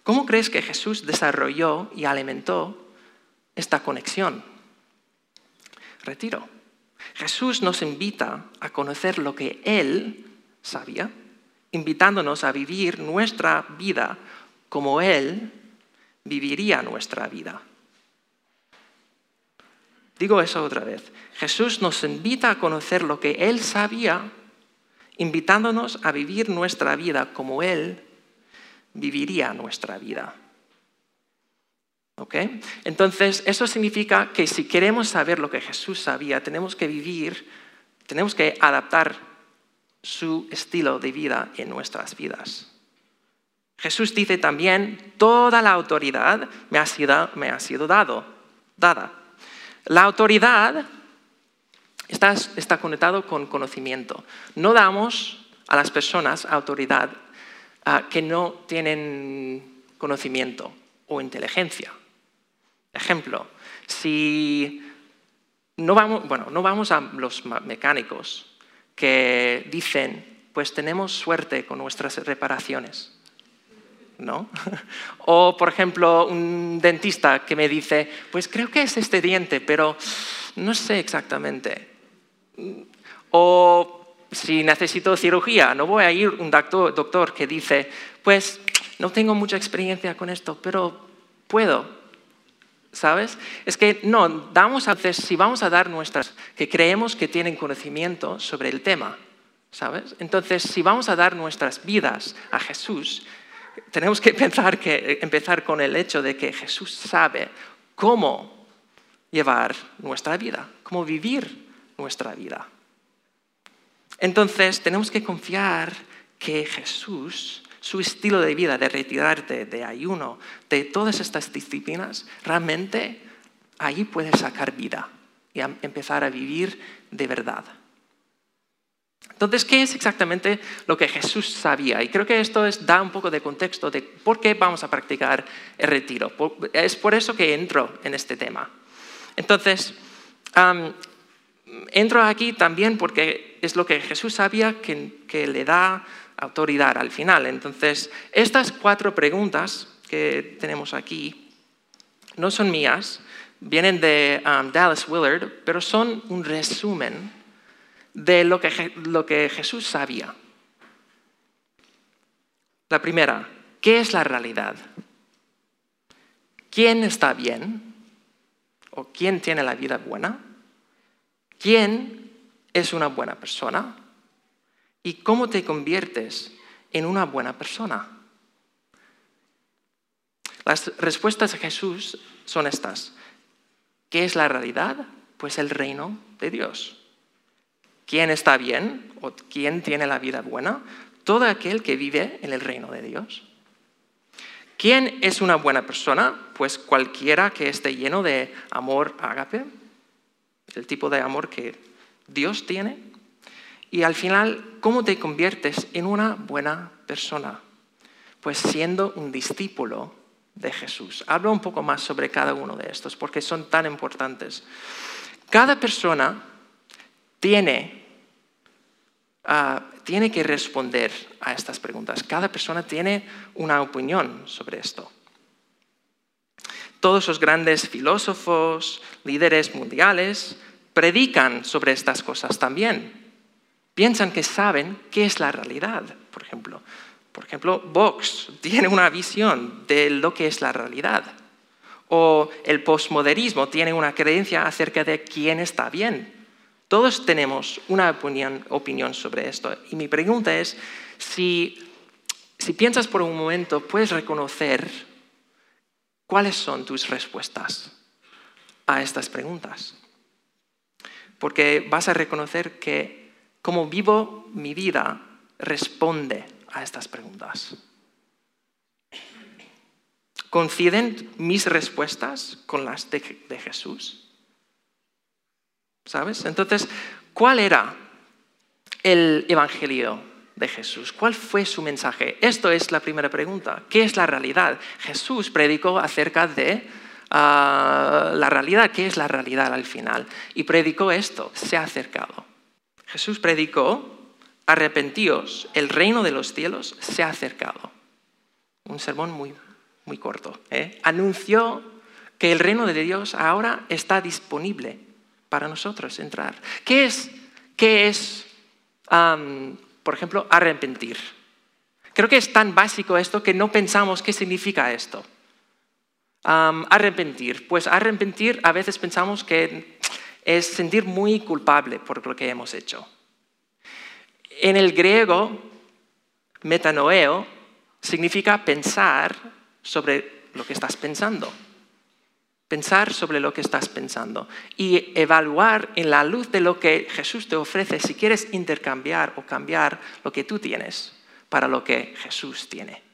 ¿Cómo 0.03 0.25
crees 0.25 0.49
que 0.49 0.61
Jesús 0.61 1.05
desarrolló 1.05 1.91
y 1.93 2.05
alimentó 2.05 2.86
esta 3.57 3.81
conexión? 3.81 4.43
Retiro. 6.03 6.47
Jesús 7.15 7.61
nos 7.61 7.81
invita 7.81 8.45
a 8.59 8.69
conocer 8.69 9.17
lo 9.17 9.35
que 9.35 9.59
Él 9.65 10.25
sabía, 10.61 11.09
invitándonos 11.71 12.43
a 12.43 12.51
vivir 12.51 12.99
nuestra 12.99 13.65
vida 13.77 14.17
como 14.69 15.01
Él 15.01 15.51
viviría 16.23 16.81
nuestra 16.81 17.27
vida. 17.27 17.61
Digo 20.19 20.41
eso 20.41 20.63
otra 20.63 20.83
vez. 20.83 21.11
Jesús 21.35 21.81
nos 21.81 22.03
invita 22.03 22.51
a 22.51 22.59
conocer 22.59 23.03
lo 23.03 23.19
que 23.19 23.31
Él 23.31 23.59
sabía, 23.59 24.31
invitándonos 25.17 25.99
a 26.03 26.11
vivir 26.11 26.49
nuestra 26.49 26.95
vida 26.95 27.33
como 27.33 27.61
Él 27.61 28.03
viviría 28.93 29.53
nuestra 29.53 29.97
vida. 29.97 30.35
Entonces, 32.83 33.43
eso 33.45 33.67
significa 33.67 34.31
que 34.33 34.47
si 34.47 34.67
queremos 34.67 35.07
saber 35.09 35.39
lo 35.39 35.49
que 35.49 35.61
Jesús 35.61 35.99
sabía, 35.99 36.41
tenemos 36.41 36.75
que 36.75 36.87
vivir, 36.87 37.47
tenemos 38.07 38.33
que 38.33 38.57
adaptar 38.59 39.15
su 40.01 40.47
estilo 40.51 40.99
de 40.99 41.11
vida 41.11 41.51
en 41.57 41.69
nuestras 41.69 42.15
vidas. 42.15 42.71
Jesús 43.77 44.15
dice 44.15 44.39
también, 44.39 45.13
toda 45.17 45.61
la 45.61 45.71
autoridad 45.71 46.49
me 46.71 46.79
ha 46.79 46.87
sido, 46.87 47.29
me 47.35 47.49
ha 47.49 47.59
sido 47.59 47.85
dado, 47.85 48.25
dada. 48.75 49.13
La 49.85 50.03
autoridad 50.03 50.85
está, 52.07 52.33
está 52.55 52.79
conectado 52.79 53.27
con 53.27 53.45
conocimiento. 53.45 54.23
No 54.55 54.73
damos 54.73 55.45
a 55.67 55.75
las 55.75 55.91
personas 55.91 56.45
autoridad 56.45 57.11
ah, 57.85 58.07
que 58.09 58.23
no 58.23 58.53
tienen 58.67 59.83
conocimiento 59.99 60.73
o 61.07 61.21
inteligencia. 61.21 61.91
Ejemplo, 62.97 63.45
si 63.85 64.83
no 65.77 65.93
vamos, 65.93 66.27
bueno, 66.27 66.47
no 66.49 66.63
vamos 66.63 66.91
a 66.91 66.99
los 66.99 67.45
mecánicos 67.45 68.57
que 68.95 69.67
dicen, 69.71 70.49
pues 70.51 70.73
tenemos 70.73 71.13
suerte 71.13 71.65
con 71.65 71.77
nuestras 71.77 72.17
reparaciones. 72.25 73.13
¿No? 74.17 74.49
O, 75.29 75.55
por 75.55 75.69
ejemplo, 75.69 76.25
un 76.25 76.79
dentista 76.81 77.45
que 77.45 77.55
me 77.55 77.69
dice, 77.69 78.09
pues 78.31 78.47
creo 78.47 78.71
que 78.71 78.81
es 78.81 78.97
este 78.97 79.21
diente, 79.21 79.61
pero 79.61 79.95
no 80.55 80.73
sé 80.73 80.99
exactamente. 80.99 81.89
O 83.29 84.15
si 84.31 84.63
necesito 84.63 85.15
cirugía, 85.15 85.75
no 85.75 85.85
voy 85.85 86.05
a 86.05 86.11
ir 86.11 86.29
a 86.29 86.41
un 86.41 86.49
doctor, 86.49 86.95
doctor 86.95 87.33
que 87.33 87.45
dice, 87.45 87.91
pues 88.23 88.59
no 88.97 89.11
tengo 89.11 89.35
mucha 89.35 89.57
experiencia 89.57 90.17
con 90.17 90.29
esto, 90.29 90.57
pero 90.59 91.07
puedo. 91.47 91.96
¿Sabes? 92.91 93.37
Es 93.65 93.77
que 93.77 93.99
no, 94.03 94.29
damos 94.53 94.87
a 94.87 94.95
veces, 94.95 95.17
si 95.17 95.35
vamos 95.35 95.63
a 95.63 95.69
dar 95.69 95.89
nuestras, 95.89 96.33
que 96.55 96.69
creemos 96.69 97.15
que 97.15 97.27
tienen 97.27 97.55
conocimiento 97.55 98.39
sobre 98.39 98.69
el 98.69 98.81
tema, 98.81 99.17
¿sabes? 99.71 100.15
Entonces, 100.19 100.63
si 100.63 100.81
vamos 100.81 101.09
a 101.09 101.15
dar 101.15 101.35
nuestras 101.35 101.85
vidas 101.85 102.35
a 102.51 102.59
Jesús, 102.59 103.25
tenemos 103.91 104.21
que 104.21 104.33
pensar 104.33 104.79
que, 104.79 105.19
empezar 105.21 105.63
con 105.63 105.81
el 105.81 105.95
hecho 105.95 106.21
de 106.21 106.35
que 106.35 106.53
Jesús 106.53 106.93
sabe 106.93 107.49
cómo 107.95 108.65
llevar 109.31 109.75
nuestra 109.99 110.37
vida, 110.37 110.69
cómo 110.83 111.05
vivir 111.05 111.67
nuestra 111.97 112.33
vida. 112.33 112.67
Entonces, 114.19 114.81
tenemos 114.81 115.11
que 115.11 115.23
confiar 115.23 115.93
que 116.39 116.65
Jesús 116.65 117.63
su 117.79 117.99
estilo 117.99 118.41
de 118.41 118.55
vida, 118.55 118.77
de 118.77 118.89
retirarte, 118.89 119.65
de 119.65 119.83
ayuno, 119.83 120.39
de 120.69 120.83
todas 120.83 121.19
estas 121.19 121.51
disciplinas, 121.53 122.27
realmente 122.43 123.21
ahí 123.79 124.03
puedes 124.03 124.39
sacar 124.39 124.75
vida 124.75 125.09
y 125.53 125.61
empezar 125.61 126.23
a 126.23 126.29
vivir 126.29 126.79
de 127.11 127.27
verdad. 127.27 127.65
Entonces, 129.31 129.65
¿qué 129.65 129.83
es 129.83 129.93
exactamente 129.93 130.59
lo 130.87 130.97
que 130.97 131.07
Jesús 131.07 131.49
sabía? 131.53 132.01
Y 132.01 132.09
creo 132.09 132.25
que 132.25 132.39
esto 132.39 132.63
da 132.81 133.01
un 133.01 133.11
poco 133.11 133.29
de 133.29 133.41
contexto 133.41 133.91
de 133.91 134.01
por 134.01 134.39
qué 134.39 134.55
vamos 134.55 134.83
a 134.83 134.89
practicar 134.89 135.45
el 135.77 135.87
retiro. 135.87 136.31
Es 136.73 136.95
por 136.95 137.13
eso 137.13 137.35
que 137.35 137.53
entro 137.53 137.99
en 138.03 138.13
este 138.13 138.35
tema. 138.35 138.69
Entonces, 139.35 139.93
entro 141.91 142.23
aquí 142.23 142.53
también 142.53 142.97
porque 142.97 143.59
es 143.61 143.75
lo 143.75 143.85
que 143.85 144.01
Jesús 144.01 144.33
sabía 144.33 144.81
que 144.81 145.47
le 145.47 145.65
da 145.65 146.05
autoridad 146.37 146.97
al 146.97 147.11
final. 147.11 147.45
Entonces, 147.45 148.09
estas 148.31 148.71
cuatro 148.71 149.13
preguntas 149.13 149.87
que 150.07 150.57
tenemos 150.59 150.93
aquí 150.93 151.51
no 152.35 152.51
son 152.51 152.71
mías, 152.71 153.19
vienen 153.59 153.99
de 153.99 154.41
um, 154.45 154.71
Dallas 154.71 155.07
Willard, 155.07 155.49
pero 155.65 155.81
son 155.81 156.23
un 156.29 156.43
resumen 156.43 157.31
de 158.13 158.43
lo 158.43 158.59
que, 158.59 158.93
lo 159.05 159.25
que 159.25 159.49
Jesús 159.49 159.85
sabía. 159.85 160.33
La 162.89 163.01
primera, 163.01 163.49
¿qué 163.81 163.99
es 163.99 164.13
la 164.13 164.23
realidad? 164.23 164.75
¿Quién 166.69 167.03
está 167.03 167.33
bien? 167.33 167.95
¿O 168.91 169.05
quién 169.05 169.41
tiene 169.41 169.63
la 169.63 169.75
vida 169.75 169.97
buena? 169.97 170.39
¿Quién 171.59 172.31
es 172.73 172.93
una 172.93 173.07
buena 173.07 173.35
persona? 173.35 173.95
¿Y 175.07 175.13
cómo 175.13 175.47
te 175.47 175.63
conviertes 175.63 176.51
en 176.91 177.05
una 177.05 177.23
buena 177.23 177.57
persona? 177.57 178.09
Las 180.65 180.91
respuestas 180.97 181.53
de 181.53 181.59
Jesús 181.59 182.19
son 182.43 182.67
estas. 182.67 183.13
¿Qué 184.09 184.25
es 184.25 184.35
la 184.35 184.49
realidad? 184.49 185.07
Pues 185.37 185.59
el 185.59 185.69
reino 185.69 186.19
de 186.39 186.51
Dios. 186.51 186.97
¿Quién 188.05 188.29
está 188.29 188.57
bien 188.57 189.13
o 189.21 189.31
quién 189.31 189.81
tiene 189.81 190.07
la 190.07 190.19
vida 190.19 190.41
buena? 190.41 190.83
Todo 191.23 191.45
aquel 191.45 191.83
que 191.83 191.95
vive 191.95 192.39
en 192.41 192.51
el 192.51 192.59
reino 192.59 192.91
de 192.91 193.01
Dios. 193.01 193.47
¿Quién 194.75 195.19
es 195.21 195.39
una 195.39 195.55
buena 195.55 195.85
persona? 195.85 196.37
Pues 196.53 196.77
cualquiera 196.77 197.51
que 197.51 197.69
esté 197.69 197.95
lleno 197.95 198.23
de 198.23 198.53
amor 198.71 199.15
ágape, 199.21 199.63
el 200.75 200.85
tipo 200.85 201.09
de 201.09 201.21
amor 201.21 201.47
que 201.47 201.79
Dios 202.27 202.65
tiene 202.65 203.15
y 203.89 204.03
al 204.03 204.15
final, 204.15 204.77
¿cómo 204.79 205.03
te 205.03 205.17
conviertes 205.17 205.87
en 205.93 206.05
una 206.05 206.35
buena 206.35 206.91
persona? 207.05 207.59
Pues 208.41 208.57
siendo 208.57 209.13
un 209.15 209.31
discípulo 209.31 210.13
de 210.55 210.71
Jesús. 210.71 211.23
Hablo 211.27 211.51
un 211.51 211.59
poco 211.59 211.81
más 211.81 212.01
sobre 212.01 212.29
cada 212.29 212.53
uno 212.53 212.75
de 212.75 212.89
estos 212.91 213.15
porque 213.15 213.41
son 213.41 213.69
tan 213.69 213.85
importantes. 213.85 214.63
Cada 215.49 215.79
persona 215.79 216.43
tiene, 217.39 218.05
ah, 219.45 219.83
tiene 220.03 220.31
que 220.31 220.43
responder 220.43 221.11
a 221.41 221.53
estas 221.53 221.79
preguntas. 221.79 222.23
Cada 222.23 222.51
persona 222.51 222.83
tiene 222.83 223.27
una 223.55 223.81
opinión 223.81 224.43
sobre 224.45 224.79
esto. 224.79 225.11
Todos 226.99 227.27
los 227.27 227.39
grandes 227.39 227.87
filósofos, 227.87 229.01
líderes 229.23 229.75
mundiales, 229.75 230.57
predican 230.93 231.63
sobre 231.63 231.91
estas 231.91 232.23
cosas 232.23 232.57
también. 232.57 233.26
Piensan 233.97 234.31
que 234.31 234.43
saben 234.43 234.95
qué 235.09 235.25
es 235.25 235.39
la 235.39 235.51
realidad, 235.51 236.03
por 236.29 236.43
ejemplo. 236.43 236.83
Por 237.31 237.45
ejemplo, 237.45 237.79
Vox 237.79 238.49
tiene 238.61 238.87
una 238.87 239.09
visión 239.09 239.87
de 239.87 240.11
lo 240.11 240.35
que 240.35 240.45
es 240.45 240.61
la 240.61 240.71
realidad. 240.71 241.23
O 242.09 242.51
el 242.63 242.83
postmodernismo 242.83 243.69
tiene 243.69 243.91
una 243.93 244.13
creencia 244.13 244.67
acerca 244.67 245.03
de 245.03 245.23
quién 245.23 245.59
está 245.59 245.89
bien. 245.89 246.31
Todos 246.87 247.25
tenemos 247.25 247.81
una 247.87 248.11
opinión, 248.11 249.13
sobre 249.15 249.49
esto. 249.49 249.75
Y 249.89 249.95
mi 249.95 250.07
pregunta 250.07 250.55
es, 250.55 250.77
si, 251.17 251.89
si 252.59 252.73
piensas 252.73 253.07
por 253.07 253.23
un 253.23 253.35
momento, 253.35 253.79
puedes 253.79 254.11
reconocer 254.11 254.87
cuáles 256.27 256.55
son 256.55 256.85
tus 256.85 257.09
respuestas 257.09 257.91
a 258.85 259.01
estas 259.01 259.27
preguntas. 259.27 259.95
Porque 261.39 261.83
vas 261.89 262.07
a 262.09 262.13
reconocer 262.13 262.77
que 262.77 263.26
cómo 263.67 263.87
vivo 263.87 264.47
mi 264.53 264.73
vida 264.73 265.19
responde 265.59 266.45
a 266.71 266.83
estas 266.83 267.09
preguntas. 267.09 267.75
¿Coinciden 270.49 271.31
mis 271.35 271.65
respuestas 271.65 272.59
con 272.65 272.85
las 272.85 273.11
de, 273.11 273.19
Jesús? 273.59 274.31
¿Sabes? 276.05 276.45
Entonces, 276.45 276.87
¿cuál 277.33 277.59
era 277.59 277.93
el 279.03 279.45
Evangelio 279.49 280.21
de 280.55 280.69
Jesús? 280.69 281.11
¿Cuál 281.11 281.33
fue 281.33 281.65
su 281.65 281.81
mensaje? 281.81 282.37
Esto 282.39 282.71
es 282.71 282.93
la 282.93 283.01
primera 283.01 283.29
pregunta. 283.29 283.83
¿Qué 283.89 284.03
es 284.03 284.15
la 284.15 284.25
realidad? 284.25 284.79
Jesús 284.99 285.49
predicó 285.49 285.99
acerca 285.99 286.47
de 286.47 286.89
ah, 287.31 288.31
la 288.33 288.49
realidad. 288.49 288.91
¿Qué 288.91 289.07
es 289.07 289.17
la 289.17 289.27
realidad 289.27 289.73
al 289.73 289.83
final? 289.83 290.25
Y 290.53 290.63
predicó 290.63 291.11
esto, 291.11 291.51
se 291.53 291.75
ha 291.75 291.83
acercado. 291.83 292.46
Jesús 293.07 293.39
predicó, 293.39 294.19
arrepentíos, 294.65 295.67
el 295.73 295.89
reino 295.89 296.23
de 296.23 296.31
los 296.31 296.53
cielos 296.53 296.95
se 296.99 297.23
ha 297.23 297.29
acercado. 297.29 297.91
Un 298.85 298.99
sermón 298.99 299.31
muy 299.31 299.53
muy 300.07 300.17
corto, 300.17 300.57
¿eh? 300.71 300.99
anunció 301.03 301.83
que 302.39 302.51
el 302.51 302.59
reino 302.59 302.85
de 302.85 302.93
Dios 302.93 303.35
ahora 303.35 303.85
está 303.89 304.21
disponible 304.21 304.99
para 305.49 305.67
nosotros 305.67 306.17
entrar. 306.19 306.55
¿Qué 306.85 307.05
es, 307.05 307.29
qué 307.75 308.07
es 308.07 308.47
por 309.07 310.13
ejemplo, 310.13 310.47
arrepentir? 310.49 311.17
Creo 312.13 312.29
que 312.29 312.37
es 312.37 312.51
tan 312.51 312.73
básico 312.73 313.17
esto 313.17 313.43
que 313.43 313.53
no 313.53 313.71
pensamos 313.71 314.23
qué 314.23 314.33
significa 314.33 314.93
esto. 314.93 315.23
arrepentir. 316.43 317.67
Pues 317.67 317.87
arrepentir 317.87 318.61
a 318.63 318.71
veces 318.71 318.97
pensamos 318.97 319.43
que 319.43 319.96
es 320.47 320.65
sentir 320.65 321.03
muy 321.03 321.41
culpable 321.41 321.99
por 321.99 322.25
lo 322.25 322.33
que 322.33 322.47
hemos 322.47 322.73
hecho. 322.73 323.05
En 324.61 324.77
el 324.77 324.93
griego, 324.93 325.61
metanoeo 326.63 327.45
significa 328.01 328.63
pensar 328.63 329.35
sobre 329.81 330.45
lo 330.53 330.65
que 330.65 330.71
estás 330.71 330.95
pensando. 330.95 331.51
Pensar 332.69 333.13
sobre 333.13 333.41
lo 333.41 333.53
que 333.53 333.59
estás 333.59 333.89
pensando 333.89 334.47
y 334.77 335.11
evaluar 335.15 335.89
en 335.97 336.09
la 336.09 336.23
luz 336.23 336.49
de 336.49 336.61
lo 336.61 336.79
que 336.79 337.07
Jesús 337.09 337.49
te 337.49 337.57
ofrece 337.57 337.99
si 337.99 338.15
quieres 338.15 338.47
intercambiar 338.53 339.33
o 339.35 339.45
cambiar 339.45 339.99
lo 340.23 340.31
que 340.31 340.45
tú 340.45 340.59
tienes 340.59 341.13
para 341.49 341.67
lo 341.67 341.83
que 341.83 342.13
Jesús 342.17 342.69
tiene. 342.69 343.06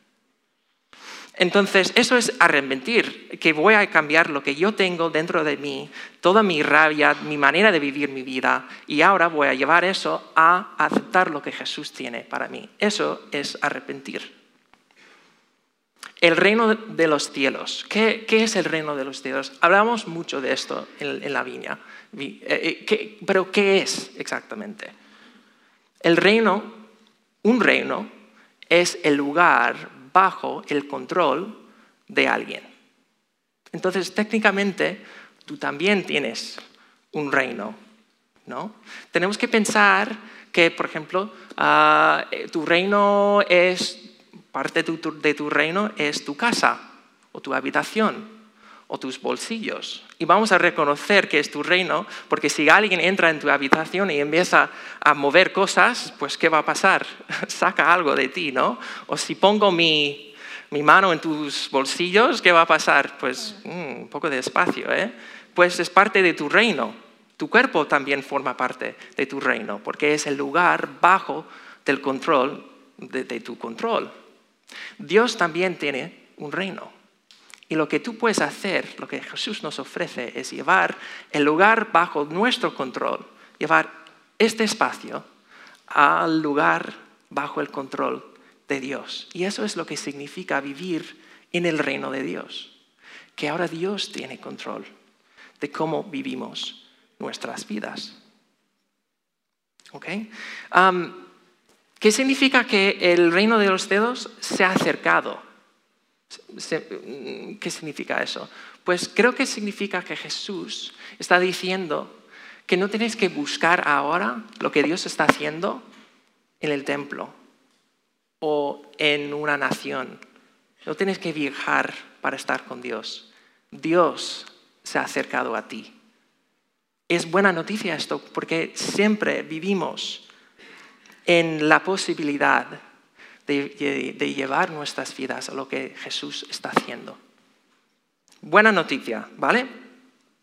Entonces, 1.35 1.91
eso 1.95 2.15
es 2.15 2.33
arrepentir, 2.39 3.39
que 3.39 3.53
voy 3.53 3.73
a 3.73 3.89
cambiar 3.89 4.29
lo 4.29 4.43
que 4.43 4.53
yo 4.53 4.75
tengo 4.75 5.09
dentro 5.09 5.43
de 5.43 5.57
mí, 5.57 5.89
toda 6.21 6.43
mi 6.43 6.61
rabia, 6.61 7.15
mi 7.15 7.37
manera 7.37 7.71
de 7.71 7.79
vivir 7.79 8.09
mi 8.09 8.21
vida, 8.21 8.67
y 8.85 9.01
ahora 9.01 9.27
voy 9.27 9.47
a 9.47 9.55
llevar 9.55 9.83
eso 9.83 10.31
a 10.35 10.75
aceptar 10.77 11.31
lo 11.31 11.41
que 11.41 11.51
Jesús 11.51 11.91
tiene 11.91 12.21
para 12.21 12.47
mí. 12.47 12.69
Eso 12.77 13.27
es 13.31 13.57
arrepentir. 13.61 14.43
El 16.21 16.37
reino 16.37 16.75
de 16.75 17.07
los 17.07 17.31
cielos. 17.31 17.85
¿Qué, 17.89 18.25
es 18.29 18.55
el 18.55 18.65
reino 18.65 18.95
de 18.95 19.03
los 19.03 19.21
cielos? 19.21 19.53
Hablamos 19.59 20.07
mucho 20.07 20.39
de 20.39 20.53
esto 20.53 20.87
en, 20.99 21.33
la 21.33 21.43
viña. 21.43 21.79
Eh, 22.15 22.85
eh, 22.87 23.17
pero 23.25 23.51
¿qué 23.51 23.79
es 23.79 24.11
exactamente? 24.17 24.91
El 25.99 26.15
reino, 26.15 26.63
un 27.41 27.59
reino, 27.59 28.09
es 28.69 28.99
el 29.03 29.15
lugar 29.15 30.02
bajo 30.13 30.61
el 30.67 30.87
control 30.87 31.69
de 32.07 32.27
alguien. 32.27 32.63
Entonces, 33.71 34.13
técnicamente, 34.13 35.03
tú 35.45 35.57
también 35.57 36.05
tienes 36.05 36.59
un 37.11 37.31
reino, 37.31 37.75
¿no? 38.45 38.75
Tenemos 39.11 39.37
que 39.37 39.47
pensar 39.47 40.15
que, 40.51 40.69
por 40.69 40.85
ejemplo, 40.85 41.33
ah, 41.57 42.25
eh, 42.31 42.47
tu 42.49 42.65
reino 42.65 43.41
es 43.49 44.03
Parte 44.53 44.83
de 44.83 45.33
tu, 45.33 45.49
reino 45.49 45.91
es 45.97 46.23
tu 46.23 46.37
casa 46.37 46.79
o 47.31 47.41
tu 47.41 47.55
habitación 47.55 48.42
o 48.93 48.99
tus 48.99 49.19
bolsillos. 49.19 50.03
Y 50.19 50.25
vamos 50.25 50.51
a 50.51 50.59
reconocer 50.59 51.27
que 51.27 51.39
es 51.39 51.49
tu 51.49 51.63
reino, 51.63 52.05
porque 52.29 52.47
si 52.47 52.69
alguien 52.69 52.99
entra 53.01 53.31
en 53.31 53.39
tu 53.39 53.49
habitación 53.49 54.11
y 54.11 54.19
empieza 54.19 54.69
a 55.03 55.15
mover 55.15 55.51
cosas, 55.51 56.13
pues 56.19 56.37
¿qué 56.37 56.47
va 56.47 56.59
a 56.59 56.65
pasar? 56.65 57.03
Saca 57.47 57.91
algo 57.91 58.15
de 58.15 58.27
ti, 58.27 58.51
¿no? 58.51 58.77
O 59.07 59.17
si 59.17 59.33
pongo 59.33 59.71
mi, 59.71 60.35
mano 60.69 61.11
en 61.11 61.19
tus 61.19 61.71
bolsillos, 61.71 62.39
¿qué 62.39 62.51
va 62.51 62.61
a 62.61 62.67
pasar? 62.67 63.17
Pues 63.17 63.55
mm, 63.63 64.01
un 64.01 64.07
poco 64.09 64.29
de 64.29 64.37
espacio, 64.37 64.93
¿eh? 64.93 65.11
Pues 65.55 65.79
es 65.79 65.89
parte 65.89 66.21
de 66.21 66.35
tu 66.35 66.47
reino. 66.47 66.93
Tu 67.35 67.49
cuerpo 67.49 67.87
también 67.87 68.21
forma 68.21 68.55
parte 68.55 68.95
de 69.17 69.25
tu 69.25 69.39
reino, 69.39 69.81
porque 69.83 70.13
es 70.13 70.27
el 70.27 70.37
lugar 70.37 70.87
bajo 71.01 71.47
del 71.83 71.99
control 71.99 72.63
de 72.97 73.23
tu 73.39 73.57
control. 73.57 74.11
Dios 74.99 75.35
también 75.35 75.79
tiene 75.79 76.27
un 76.37 76.51
reino. 76.51 77.02
Y 77.69 77.75
lo 77.75 77.87
que 77.87 77.99
tú 77.99 78.17
puedes 78.17 78.41
hacer, 78.41 78.95
lo 78.99 79.07
que 79.07 79.21
Jesús 79.21 79.63
nos 79.63 79.79
ofrece, 79.79 80.33
es 80.39 80.51
llevar 80.51 80.97
el 81.31 81.43
lugar 81.43 81.91
bajo 81.91 82.25
nuestro 82.25 82.75
control, 82.75 83.25
llevar 83.57 83.89
este 84.37 84.63
espacio 84.63 85.23
al 85.87 86.41
lugar 86.41 86.93
bajo 87.29 87.61
el 87.61 87.69
control 87.69 88.23
de 88.67 88.79
Dios. 88.79 89.27
Y 89.33 89.45
eso 89.45 89.65
es 89.65 89.75
lo 89.75 89.85
que 89.85 89.97
significa 89.97 90.61
vivir 90.61 91.21
en 91.51 91.65
el 91.65 91.79
reino 91.79 92.11
de 92.11 92.23
Dios, 92.23 92.71
que 93.35 93.49
ahora 93.49 93.67
Dios 93.67 94.11
tiene 94.11 94.39
control 94.39 94.85
de 95.59 95.71
cómo 95.71 96.03
vivimos 96.03 96.85
nuestras 97.19 97.67
vidas. 97.67 98.15
¿Ok? 99.91 100.07
¿Qué 101.99 102.11
significa 102.11 102.65
que 102.65 103.13
el 103.13 103.31
reino 103.31 103.57
de 103.57 103.69
los 103.69 103.87
dedos 103.87 104.29
se 104.41 104.65
ha 104.65 104.71
acercado? 104.71 105.41
¿Qué 107.59 107.69
significa 107.69 108.21
eso? 108.21 108.49
Pues 108.83 109.09
creo 109.13 109.33
que 109.35 109.45
significa 109.45 110.03
que 110.03 110.15
Jesús 110.15 110.93
está 111.19 111.39
diciendo 111.39 112.23
que 112.65 112.77
no 112.77 112.89
tenéis 112.89 113.15
que 113.15 113.29
buscar 113.29 113.87
ahora 113.87 114.43
lo 114.59 114.71
que 114.71 114.83
Dios 114.83 115.05
está 115.05 115.25
haciendo 115.25 115.83
en 116.59 116.71
el 116.71 116.83
templo 116.83 117.33
o 118.39 118.91
en 118.97 119.33
una 119.33 119.57
nación. 119.57 120.19
No 120.85 120.95
tienes 120.95 121.19
que 121.19 121.33
viajar 121.33 121.93
para 122.21 122.35
estar 122.35 122.65
con 122.65 122.81
Dios. 122.81 123.31
Dios 123.71 124.45
se 124.83 124.99
ha 124.99 125.03
acercado 125.03 125.55
a 125.55 125.67
ti. 125.67 125.93
Es 127.07 127.29
buena 127.29 127.53
noticia 127.53 127.95
esto 127.95 128.19
porque 128.33 128.71
siempre 128.75 129.43
vivimos 129.43 130.27
en 131.25 131.69
la 131.69 131.83
posibilidad 131.83 132.67
de, 133.47 134.33
llevar 134.35 134.71
nuestras 134.71 135.15
vidas 135.15 135.49
a 135.49 135.53
lo 135.53 135.67
que 135.67 135.95
Jesús 135.97 136.45
está 136.49 136.69
haciendo. 136.69 137.17
Buena 138.41 138.71
noticia, 138.71 139.27
¿vale? 139.37 139.67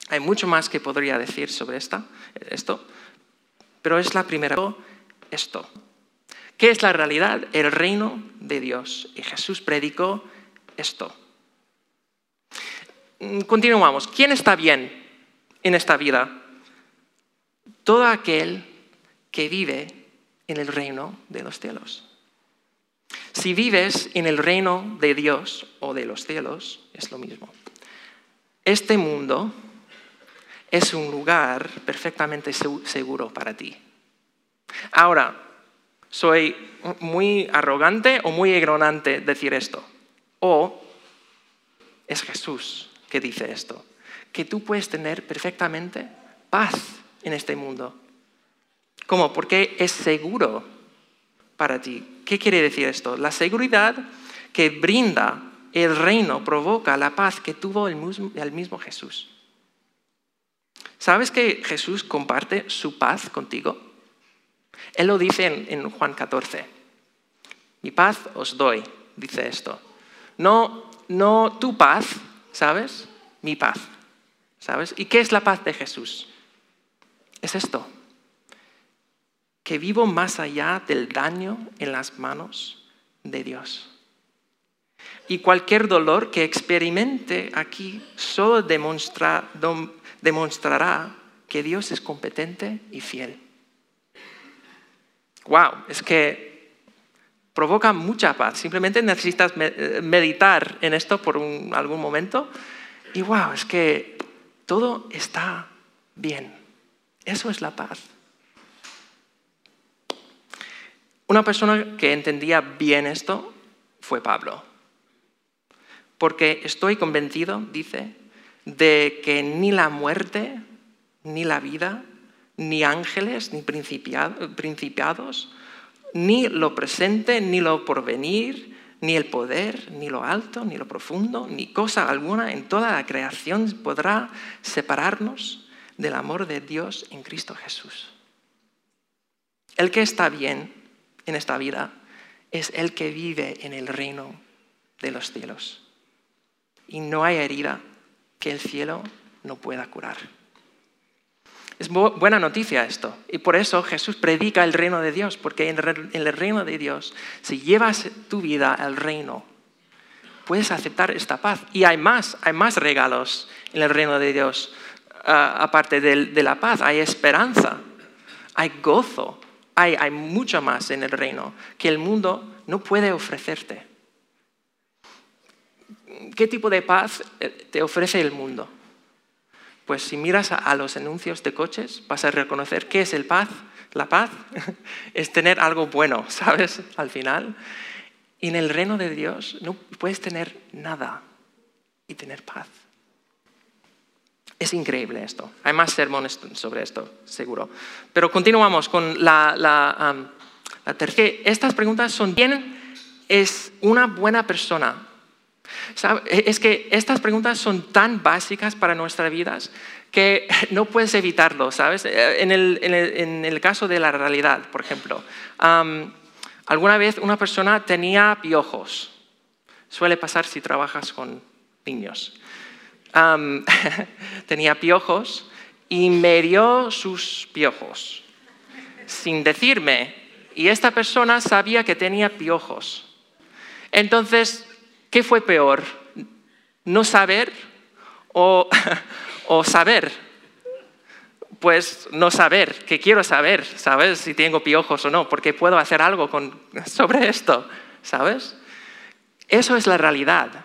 Hay 0.08 0.20
mucho 0.20 0.46
más 0.46 0.68
que 0.68 0.80
podría 0.80 1.18
decir 1.18 1.50
sobre 1.50 1.76
esta, 1.76 2.04
esto, 2.48 2.84
pero 3.82 3.98
es 3.98 4.14
la 4.14 4.24
primera. 4.24 4.56
Esto. 5.30 5.68
¿Qué 6.56 6.70
es 6.70 6.82
la 6.82 6.92
realidad? 6.92 7.46
El 7.52 7.70
reino 7.70 8.22
de 8.40 8.60
Dios. 8.60 9.10
Y 9.14 9.22
Jesús 9.22 9.60
predicó 9.60 10.24
esto. 10.76 11.14
Continuamos. 13.46 14.08
¿Quién 14.08 14.32
está 14.32 14.56
bien 14.56 14.90
en 15.62 15.74
esta 15.74 15.96
vida? 15.96 16.42
Todo 17.84 18.06
aquel 18.06 18.64
que 19.30 19.48
vive 19.48 19.86
en 20.48 20.56
el 20.56 20.66
reino 20.66 21.16
de 21.28 21.42
los 21.42 21.60
cielos. 21.60 22.09
Si 23.32 23.54
vives 23.54 24.10
en 24.14 24.26
el 24.26 24.38
reino 24.38 24.98
de 25.00 25.14
Dios 25.14 25.66
o 25.80 25.94
de 25.94 26.04
los 26.04 26.26
cielos, 26.26 26.80
es 26.92 27.10
lo 27.10 27.18
mismo. 27.18 27.48
Este 28.64 28.98
mundo 28.98 29.52
es 30.70 30.94
un 30.94 31.10
lugar 31.10 31.68
perfectamente 31.84 32.52
seguro 32.52 33.32
para 33.32 33.56
ti. 33.56 33.76
Ahora, 34.92 35.36
soy 36.08 36.54
muy 37.00 37.48
arrogante 37.52 38.20
o 38.24 38.30
muy 38.30 38.54
ignorante 38.54 39.20
decir 39.20 39.54
esto. 39.54 39.82
O 40.40 40.82
es 42.06 42.22
Jesús 42.22 42.90
que 43.08 43.20
dice 43.20 43.50
esto, 43.50 43.84
que 44.32 44.44
tú 44.44 44.62
puedes 44.62 44.88
tener 44.88 45.26
perfectamente 45.26 46.08
paz 46.50 46.74
en 47.22 47.32
este 47.32 47.56
mundo. 47.56 47.94
¿Cómo? 49.06 49.32
Porque 49.32 49.76
es 49.78 49.92
seguro 49.92 50.79
para 51.60 51.78
ti. 51.78 52.22
¿Qué 52.24 52.38
quiere 52.38 52.62
decir 52.62 52.88
esto? 52.88 53.18
La 53.18 53.30
seguridad 53.30 53.94
que 54.50 54.70
brinda 54.70 55.42
el 55.74 55.94
reino 55.94 56.42
provoca 56.42 56.96
la 56.96 57.14
paz 57.14 57.38
que 57.38 57.52
tuvo 57.52 57.86
el 57.86 57.96
mismo, 57.96 58.78
Jesús. 58.78 59.28
¿Sabes 60.96 61.30
que 61.30 61.60
Jesús 61.62 62.02
comparte 62.02 62.70
su 62.70 62.96
paz 62.96 63.28
contigo? 63.28 63.78
Él 64.94 65.08
lo 65.08 65.18
dice 65.18 65.44
en, 65.44 65.66
en, 65.68 65.90
Juan 65.90 66.14
14. 66.14 66.64
Mi 67.82 67.90
paz 67.90 68.20
os 68.32 68.56
doy, 68.56 68.82
dice 69.16 69.46
esto. 69.46 69.78
No, 70.38 70.90
no 71.08 71.58
tu 71.60 71.76
paz, 71.76 72.06
¿sabes? 72.52 73.06
Mi 73.42 73.54
paz, 73.54 73.76
¿sabes? 74.58 74.94
¿Y 74.96 75.04
qué 75.04 75.20
es 75.20 75.30
la 75.30 75.40
paz 75.42 75.62
de 75.62 75.74
Jesús? 75.74 76.26
Es 77.42 77.54
esto, 77.54 77.86
que 79.70 79.78
vivo 79.78 80.04
más 80.04 80.40
allá 80.40 80.82
del 80.84 81.10
daño 81.10 81.56
en 81.78 81.92
las 81.92 82.18
manos 82.18 82.82
de 83.22 83.44
Dios. 83.44 83.88
Y 85.28 85.38
cualquier 85.38 85.86
dolor 85.86 86.32
que 86.32 86.42
experimente 86.42 87.52
aquí 87.54 88.04
solo 88.16 88.62
demostrará 88.62 89.44
que 91.46 91.62
Dios 91.62 91.92
es 91.92 92.00
competente 92.00 92.80
y 92.90 93.00
fiel. 93.00 93.38
Wow, 95.46 95.84
es 95.88 96.02
que 96.02 96.72
provoca 97.54 97.92
mucha 97.92 98.34
paz. 98.34 98.58
Simplemente 98.58 99.02
necesitas 99.02 99.52
meditar 99.56 100.78
en 100.80 100.94
esto 100.94 101.22
por 101.22 101.36
algún 101.36 102.00
momento 102.00 102.50
y 103.14 103.22
wow, 103.22 103.52
es 103.54 103.64
que 103.64 104.18
todo 104.66 105.08
está 105.12 105.68
bien. 106.16 106.58
Eso 107.24 107.50
es 107.50 107.60
la 107.60 107.76
paz. 107.76 108.00
Una 111.30 111.44
persona 111.44 111.96
que 111.96 112.12
entendía 112.12 112.60
bien 112.60 113.06
esto 113.06 113.54
fue 114.00 114.20
Pablo 114.20 114.64
porque 116.18 116.60
estoy 116.64 116.96
convencido, 116.96 117.62
dice, 117.72 118.16
de 118.64 119.20
que 119.24 119.44
ni 119.44 119.70
la 119.70 119.90
muerte, 119.90 120.60
ni 121.22 121.44
la 121.44 121.60
vida, 121.60 122.02
ni 122.56 122.82
ángeles, 122.82 123.52
ni 123.52 123.62
principiados, 123.62 125.52
ni 126.14 126.48
lo 126.48 126.74
presente, 126.74 127.40
ni 127.40 127.60
lo 127.60 127.84
porvenir, 127.84 128.76
ni 129.00 129.14
el 129.14 129.26
poder, 129.26 129.92
ni 129.92 130.10
lo 130.10 130.24
alto, 130.24 130.64
ni 130.64 130.76
lo 130.76 130.88
profundo, 130.88 131.46
ni 131.48 131.72
cosa 131.72 132.08
alguna 132.08 132.52
en 132.52 132.64
toda 132.64 132.90
la 132.90 133.06
creación 133.06 133.70
podrá 133.84 134.30
separarnos 134.62 135.68
del 135.96 136.14
amor 136.14 136.48
de 136.48 136.60
Dios 136.60 137.06
en 137.12 137.22
Cristo 137.22 137.54
Jesús. 137.54 138.08
El 139.76 139.92
que 139.92 140.02
está 140.02 140.28
bien 140.28 140.79
en 141.26 141.36
esta 141.36 141.58
vida 141.58 141.92
es 142.50 142.72
el 142.74 142.94
que 142.94 143.10
vive 143.10 143.66
en 143.66 143.72
el 143.72 143.86
reino 143.86 144.40
de 145.00 145.10
los 145.10 145.32
cielos 145.32 145.82
y 146.86 147.00
no 147.00 147.24
hay 147.24 147.36
herida 147.36 147.80
que 148.38 148.50
el 148.50 148.58
cielo 148.58 149.02
no 149.44 149.56
pueda 149.56 149.86
curar. 149.86 150.16
Es 151.78 151.88
buena 151.88 152.38
noticia 152.38 152.84
esto. 152.84 153.16
Y 153.28 153.38
por 153.38 153.56
eso 153.56 153.82
Jesús 153.82 154.16
predica 154.16 154.64
el 154.64 154.74
reino 154.74 155.00
de 155.00 155.12
Dios, 155.12 155.38
porque 155.38 155.70
en 155.70 155.78
el 156.12 156.32
reino 156.32 156.64
de 156.66 156.76
Dios, 156.76 157.14
si 157.40 157.60
llevas 157.60 158.10
tu 158.28 158.42
vida 158.42 158.74
al 158.74 158.96
reino, 158.96 159.46
puedes 160.44 160.72
aceptar 160.72 161.10
esta 161.12 161.38
paz. 161.38 161.60
Y 161.72 161.84
hay 161.84 161.96
más, 161.96 162.36
hay 162.42 162.52
más 162.52 162.76
regalos 162.76 163.48
en 163.72 163.82
el 163.82 163.88
reino 163.88 164.18
de 164.18 164.32
Dios, 164.34 164.74
ah, 165.24 165.56
aparte 165.60 166.00
de, 166.00 166.42
la 166.42 166.56
paz. 166.56 166.82
Hay 166.82 166.98
esperanza, 166.98 167.78
hay 168.54 168.72
gozo, 168.82 169.40
hay, 169.80 169.96
hay 169.98 170.10
mucho 170.10 170.62
más 170.62 170.90
en 170.90 171.02
el 171.02 171.10
reino 171.10 171.54
que 171.78 171.88
el 171.88 171.98
mundo 171.98 172.62
no 172.66 172.80
puede 172.80 173.12
ofrecerte. 173.12 173.90
¿qué 176.36 176.46
tipo 176.46 176.70
de 176.70 176.82
paz 176.82 177.22
eh, 177.40 177.48
te 177.70 177.82
ofrece 177.82 178.20
el 178.20 178.32
mundo? 178.32 178.68
Pues 179.86 180.02
si 180.02 180.16
miras 180.16 180.52
a 180.52 180.74
los 180.74 180.96
anuncios 180.96 181.42
de 181.42 181.52
coches, 181.52 182.02
vas 182.06 182.24
a 182.24 182.30
reconocer 182.30 182.88
qué 182.88 183.02
es 183.02 183.12
el 183.14 183.24
paz. 183.24 183.48
La 183.92 184.08
paz 184.08 184.30
es 185.14 185.32
tener 185.32 185.58
algo 185.60 185.88
bueno, 185.88 186.24
¿sabes? 186.28 186.80
Al 186.96 187.10
final. 187.10 187.56
Y 188.40 188.48
en 188.48 188.56
el 188.56 188.70
reino 188.70 188.96
de 188.96 189.10
Dios 189.10 189.58
no 189.60 189.74
puedes 189.74 190.20
tener 190.20 190.56
nada 190.72 191.22
y 192.06 192.14
tener 192.14 192.44
paz. 192.44 192.68
Es 194.60 194.74
increíble 194.74 195.24
esto. 195.24 195.50
Hay 195.64 195.72
más 195.72 195.90
sermones 195.90 196.38
sobre 196.52 196.82
esto, 196.82 197.10
seguro. 197.24 197.70
Pero 198.12 198.30
continuamos 198.30 198.90
con 198.90 199.24
la, 199.24 199.54
tercera. 200.98 201.38
Estas 201.46 201.72
preguntas 201.72 202.12
son, 202.12 202.34
¿quién 202.34 202.78
es 203.26 203.72
una 203.80 204.06
buena 204.06 204.46
persona? 204.46 205.06
E, 206.26 206.44
es 206.46 206.60
que 206.60 206.90
estas 206.92 207.20
preguntas 207.20 207.56
son 207.56 207.90
tan 207.90 208.22
básicas 208.22 208.74
para 208.74 208.94
nuestras 208.94 209.30
vidas 209.30 209.70
que 210.10 210.46
no 210.70 210.84
puedes 210.84 211.14
evitarlo, 211.14 211.72
¿sabes? 211.72 212.04
Eh, 212.04 212.42
en 212.42 212.52
el, 212.52 213.60
caso 213.62 213.88
de 213.88 213.98
la 213.98 214.12
realidad, 214.12 214.68
por 214.70 214.82
ejemplo, 214.82 215.24
alguna 216.66 216.98
vez 216.98 217.16
una 217.16 217.38
persona 217.38 217.86
tenía 217.86 218.38
piojos. 218.42 219.10
Suele 219.88 220.18
pasar 220.18 220.44
si 220.44 220.60
trabajas 220.60 221.14
con 221.14 221.42
niños. 221.86 222.34
tenía 224.46 224.78
piojos 224.78 225.50
y 225.88 226.10
me 226.10 226.42
dio 226.42 226.90
sus 226.90 227.48
piojos 227.52 228.22
sin 229.06 229.42
decirme. 229.42 230.14
Y 230.54 230.68
esta 230.68 230.90
persona 230.90 231.40
sabía 231.40 231.84
que 231.84 231.96
tenía 231.96 232.36
piojos. 232.36 233.06
Entonces 233.92 234.66
¿Qué 235.10 235.24
fue 235.24 235.40
peor? 235.40 235.82
¿No 236.84 237.02
saber 237.02 237.52
o, 238.32 238.68
saber? 239.64 240.12
Pues 241.58 242.08
no 242.12 242.30
saber, 242.30 242.84
que 242.86 243.00
quiero 243.00 243.22
saber, 243.22 243.64
¿sabes? 243.64 244.20
Si 244.20 244.34
tengo 244.34 244.62
piojos 244.62 245.04
o 245.04 245.10
no, 245.10 245.28
porque 245.28 245.52
puedo 245.52 245.76
hacer 245.78 246.00
algo 246.00 246.30
sobre 246.86 247.28
esto, 247.28 247.68
¿sabes? 248.02 248.56
Eso 249.48 249.76
es 249.76 249.86
la 249.88 249.98
realidad. 249.98 250.64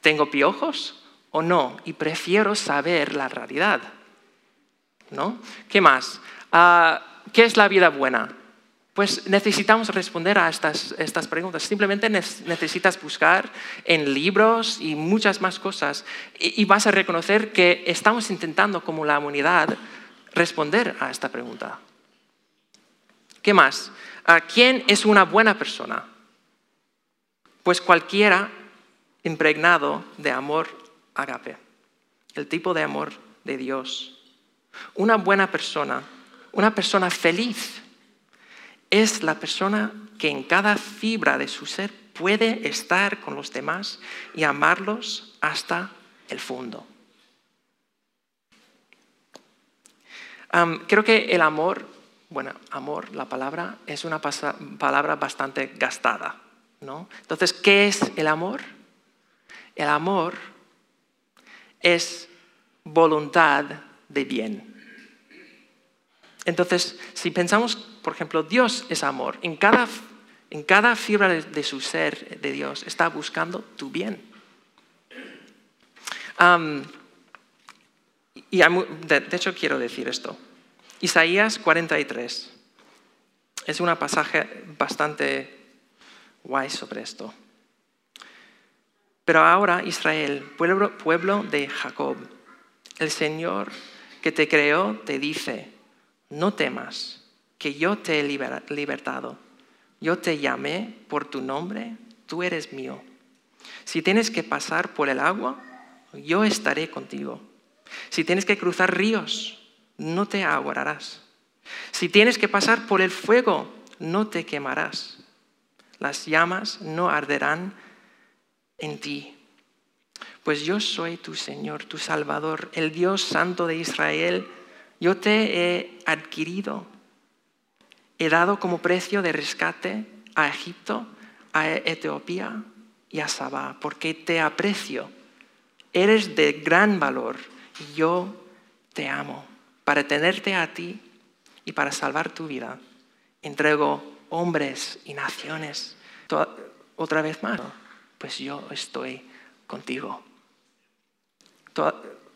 ¿Tengo 0.00 0.30
piojos 0.30 0.97
o 1.30 1.42
no? 1.42 1.76
Y 1.84 1.92
prefiero 1.92 2.54
saber 2.54 3.14
la 3.14 3.28
realidad. 3.28 3.80
¿No? 5.10 5.38
¿Qué 5.68 5.80
más? 5.80 6.20
Ah, 6.52 7.02
¿Qué 7.32 7.44
es 7.44 7.56
la 7.56 7.68
vida 7.68 7.88
buena? 7.88 8.28
Pues 8.98 9.28
necesitamos 9.28 9.88
responder 9.90 10.38
a 10.38 10.48
estas, 10.48 10.92
estas 10.98 11.28
preguntas. 11.28 11.62
Simplemente 11.62 12.10
necesitas 12.10 13.00
buscar 13.00 13.48
en 13.84 14.12
libros 14.12 14.80
y 14.80 14.96
muchas 14.96 15.40
más 15.40 15.60
cosas 15.60 16.04
y, 16.38 16.64
vas 16.64 16.88
a 16.88 16.90
reconocer 16.90 17.52
que 17.52 17.84
estamos 17.86 18.28
intentando 18.30 18.82
como 18.82 19.04
la 19.04 19.20
humanidad 19.20 19.76
responder 20.32 20.96
a 20.98 21.12
esta 21.12 21.28
pregunta. 21.28 21.78
¿Qué 23.40 23.54
más? 23.54 23.92
¿Quién 24.52 24.82
es 24.88 25.06
una 25.06 25.24
buena 25.24 25.56
persona? 25.56 26.04
Pues 27.62 27.80
cualquiera 27.80 28.50
impregnado 29.22 30.04
de 30.16 30.32
amor 30.32 30.68
agape, 31.18 31.56
el 32.34 32.46
tipo 32.46 32.72
de 32.72 32.82
amor 32.82 33.12
de 33.44 33.56
Dios. 33.56 34.16
Una 34.94 35.16
buena 35.16 35.50
persona, 35.50 36.02
una 36.52 36.74
persona 36.74 37.10
feliz 37.10 37.82
es 38.88 39.22
la 39.22 39.34
persona 39.34 39.92
que 40.18 40.28
en 40.28 40.44
cada 40.44 40.76
fibra 40.76 41.36
de 41.36 41.48
su 41.48 41.66
ser 41.66 41.92
puede 42.12 42.68
estar 42.68 43.20
con 43.20 43.34
los 43.34 43.52
demás 43.52 44.00
y 44.34 44.44
amarlos 44.44 45.36
hasta 45.40 45.90
el 46.28 46.40
fondo. 46.40 46.86
creo 50.86 51.04
que 51.04 51.26
el 51.32 51.42
amor, 51.42 51.86
bueno, 52.30 52.52
amor, 52.70 53.14
la 53.14 53.28
palabra, 53.28 53.76
es 53.86 54.04
una 54.04 54.20
palabra 54.20 55.16
bastante 55.16 55.74
gastada. 55.76 56.40
¿no? 56.80 57.08
Entonces, 57.20 57.52
¿qué 57.52 57.88
es 57.88 58.00
el 58.16 58.26
amor? 58.26 58.62
El 59.76 59.88
amor 59.88 60.34
es 61.80 62.28
voluntad 62.84 63.64
de 64.08 64.24
bien. 64.24 64.74
Entonces, 66.44 66.98
si 67.12 67.30
pensamos, 67.30 67.76
por 67.76 68.14
ejemplo, 68.14 68.42
Dios 68.42 68.86
es 68.88 69.04
amor, 69.04 69.38
en 69.42 69.56
cada, 69.56 69.86
en 70.50 70.62
cada 70.62 70.96
fibra 70.96 71.28
de, 71.28 71.62
su 71.62 71.80
ser 71.80 72.40
de 72.40 72.52
Dios 72.52 72.84
está 72.86 73.08
buscando 73.08 73.60
tu 73.76 73.90
bien. 73.90 74.22
y 78.50 78.58
de, 78.58 79.26
hecho 79.32 79.54
quiero 79.54 79.78
decir 79.78 80.08
esto. 80.08 80.36
Isaías 81.00 81.58
43. 81.58 82.50
es 83.66 83.80
un 83.80 83.94
pasaje 83.96 84.64
bastante 84.78 85.54
guay 86.42 86.70
sobre 86.70 87.02
esto. 87.02 87.34
Pero 89.28 89.40
ahora 89.40 89.82
Israel, 89.84 90.42
pueblo, 90.56 91.42
de 91.42 91.68
Jacob, 91.68 92.16
el 92.98 93.10
Señor 93.10 93.70
que 94.22 94.32
te 94.32 94.48
creó 94.48 95.02
te 95.04 95.18
dice, 95.18 95.70
no 96.30 96.54
temas, 96.54 97.24
que 97.58 97.74
yo 97.74 97.98
te 97.98 98.20
he 98.20 98.22
libertado. 98.22 99.38
Yo 100.00 100.16
te 100.16 100.38
llamé 100.38 100.96
por 101.08 101.26
tu 101.26 101.42
nombre, 101.42 101.94
tú 102.24 102.42
eres 102.42 102.72
mío. 102.72 103.02
Si 103.84 104.00
tienes 104.00 104.30
que 104.30 104.44
pasar 104.44 104.94
por 104.94 105.10
el 105.10 105.20
agua, 105.20 105.62
yo 106.14 106.42
estaré 106.42 106.88
contigo. 106.88 107.38
Si 108.08 108.24
tienes 108.24 108.46
que 108.46 108.56
cruzar 108.56 108.96
ríos, 108.96 109.62
no 109.98 110.26
te 110.26 110.42
aguarás. 110.42 111.20
Si 111.90 112.08
tienes 112.08 112.38
que 112.38 112.48
pasar 112.48 112.86
por 112.86 113.02
el 113.02 113.10
fuego, 113.10 113.70
no 113.98 114.28
te 114.28 114.46
quemarás. 114.46 115.18
Las 115.98 116.24
llamas 116.24 116.80
no 116.80 117.10
arderán 117.10 117.74
en 118.78 118.98
ti. 118.98 119.34
Pues 120.42 120.62
yo 120.62 120.80
soy 120.80 121.16
tu 121.16 121.34
Señor, 121.34 121.84
tu 121.84 121.98
Salvador, 121.98 122.70
el 122.72 122.92
Dios 122.92 123.22
Santo 123.22 123.66
de 123.66 123.76
Israel. 123.76 124.48
Yo 125.00 125.16
te 125.16 125.76
he 125.76 125.98
adquirido. 126.06 126.86
He 128.18 128.28
dado 128.28 128.58
como 128.58 128.78
precio 128.78 129.22
de 129.22 129.32
rescate 129.32 130.06
a 130.34 130.48
Egipto, 130.48 131.06
a 131.52 131.68
Etiopía 131.68 132.62
y 133.10 133.20
a 133.20 133.28
Sabá, 133.28 133.76
porque 133.80 134.14
te 134.14 134.40
aprecio. 134.40 135.10
Eres 135.92 136.34
de 136.34 136.52
gran 136.52 136.98
valor 136.98 137.36
y 137.78 137.94
yo 137.94 138.34
te 138.92 139.08
amo. 139.08 139.44
Para 139.84 140.06
tenerte 140.06 140.54
a 140.54 140.74
ti 140.74 141.00
y 141.64 141.72
para 141.72 141.92
salvar 141.92 142.30
tu 142.30 142.46
vida, 142.46 142.78
entrego 143.42 144.02
hombres 144.30 144.98
y 145.04 145.14
naciones. 145.14 145.96
Otra 146.96 147.22
vez 147.22 147.42
más, 147.42 147.60
pues 148.18 148.38
yo 148.38 148.66
estoy 148.70 149.22
contigo. 149.66 150.22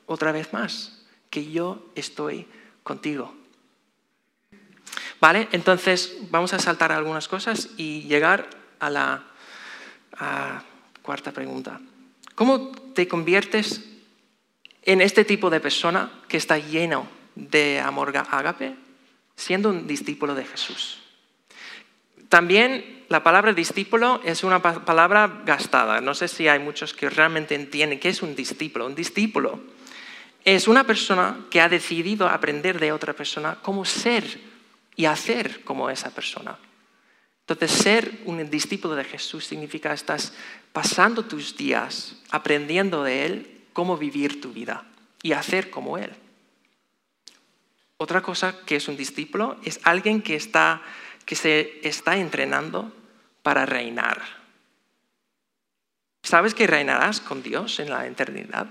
Otra 0.07 0.33
vez 0.33 0.53
más, 0.53 1.05
que 1.31 1.51
yo 1.51 1.91
estoy 1.95 2.47
contigo. 2.83 3.35
¿Vale? 5.21 5.49
Entonces 5.53 6.17
vamos 6.31 6.53
a 6.53 6.59
saltar 6.59 6.93
algunas 6.93 7.29
cosas 7.29 7.71
y 7.77 8.03
llegar 8.03 8.49
a 8.81 8.91
la 8.91 9.25
cuarta 11.03 11.33
pregunta. 11.33 11.81
¿Cómo 12.35 12.71
te 12.95 13.09
conviertes 13.09 13.85
en 14.83 15.01
este 15.01 15.25
tipo 15.25 15.51
de 15.51 15.61
persona 15.61 16.11
que 16.29 16.37
está 16.37 16.59
lleno 16.59 17.07
de 17.35 17.81
amor 17.81 18.17
ágape, 18.17 18.77
siendo 19.37 19.71
un 19.71 19.87
discípulo 19.87 20.35
de 20.35 20.45
Jesús? 20.45 21.02
También 22.33 23.05
la 23.11 23.23
palabra 23.23 23.53
discípulo 23.53 24.23
es 24.25 24.43
una 24.43 24.63
palabra 24.63 25.43
gastada. 25.45 26.01
No 26.01 26.15
sé 26.15 26.29
si 26.29 26.49
hay 26.49 26.61
muchos 26.61 26.95
que 26.95 27.11
realmente 27.11 27.55
entienden 27.55 28.01
qué 28.01 28.09
es 28.09 28.23
un 28.23 28.35
discípulo. 28.35 28.87
Un 28.87 28.95
discípulo 28.95 29.61
es 30.43 30.67
una 30.67 30.85
persona 30.85 31.45
que 31.51 31.61
ha 31.61 31.69
decidido 31.69 32.27
aprender 32.27 32.81
de 32.81 32.91
otra 32.91 33.13
persona 33.13 33.59
cómo 33.61 33.85
ser 33.85 34.41
y 34.97 35.05
hacer 35.05 35.63
como 35.63 35.91
esa 35.91 36.09
persona. 36.09 36.57
Entonces, 37.47 37.71
ser 37.71 38.23
un 38.25 38.49
discípulo 38.49 38.95
de 38.95 39.05
Jesús 39.05 39.45
significa 39.45 39.93
estás 39.93 40.33
pasando 40.73 41.27
tus 41.27 41.55
días 41.55 42.17
aprendiendo 42.31 43.05
de 43.05 43.27
Él 43.27 43.61
cómo 43.75 43.99
vivir 43.99 44.41
tu 44.41 44.55
vida 44.55 44.87
y 45.23 45.33
hacer 45.33 45.69
como 45.69 45.99
Él. 45.99 46.15
Otra 47.99 48.23
cosa 48.23 48.65
que 48.65 48.77
es 48.77 48.89
un 48.89 48.97
discípulo 48.97 49.59
es 49.65 49.81
alguien 49.85 50.23
que, 50.23 50.35
está, 50.35 50.81
que 51.25 51.37
se 51.37 51.81
está 51.83 52.17
entrenando 52.17 52.93
para 53.43 53.67
reinar. 53.67 54.23
¿Sabes 56.23 56.55
que 56.55 56.67
reinarás 56.67 57.21
con 57.21 57.43
Dios 57.43 57.81
en 57.81 57.91
la 57.91 58.07
eternidad? 58.07 58.67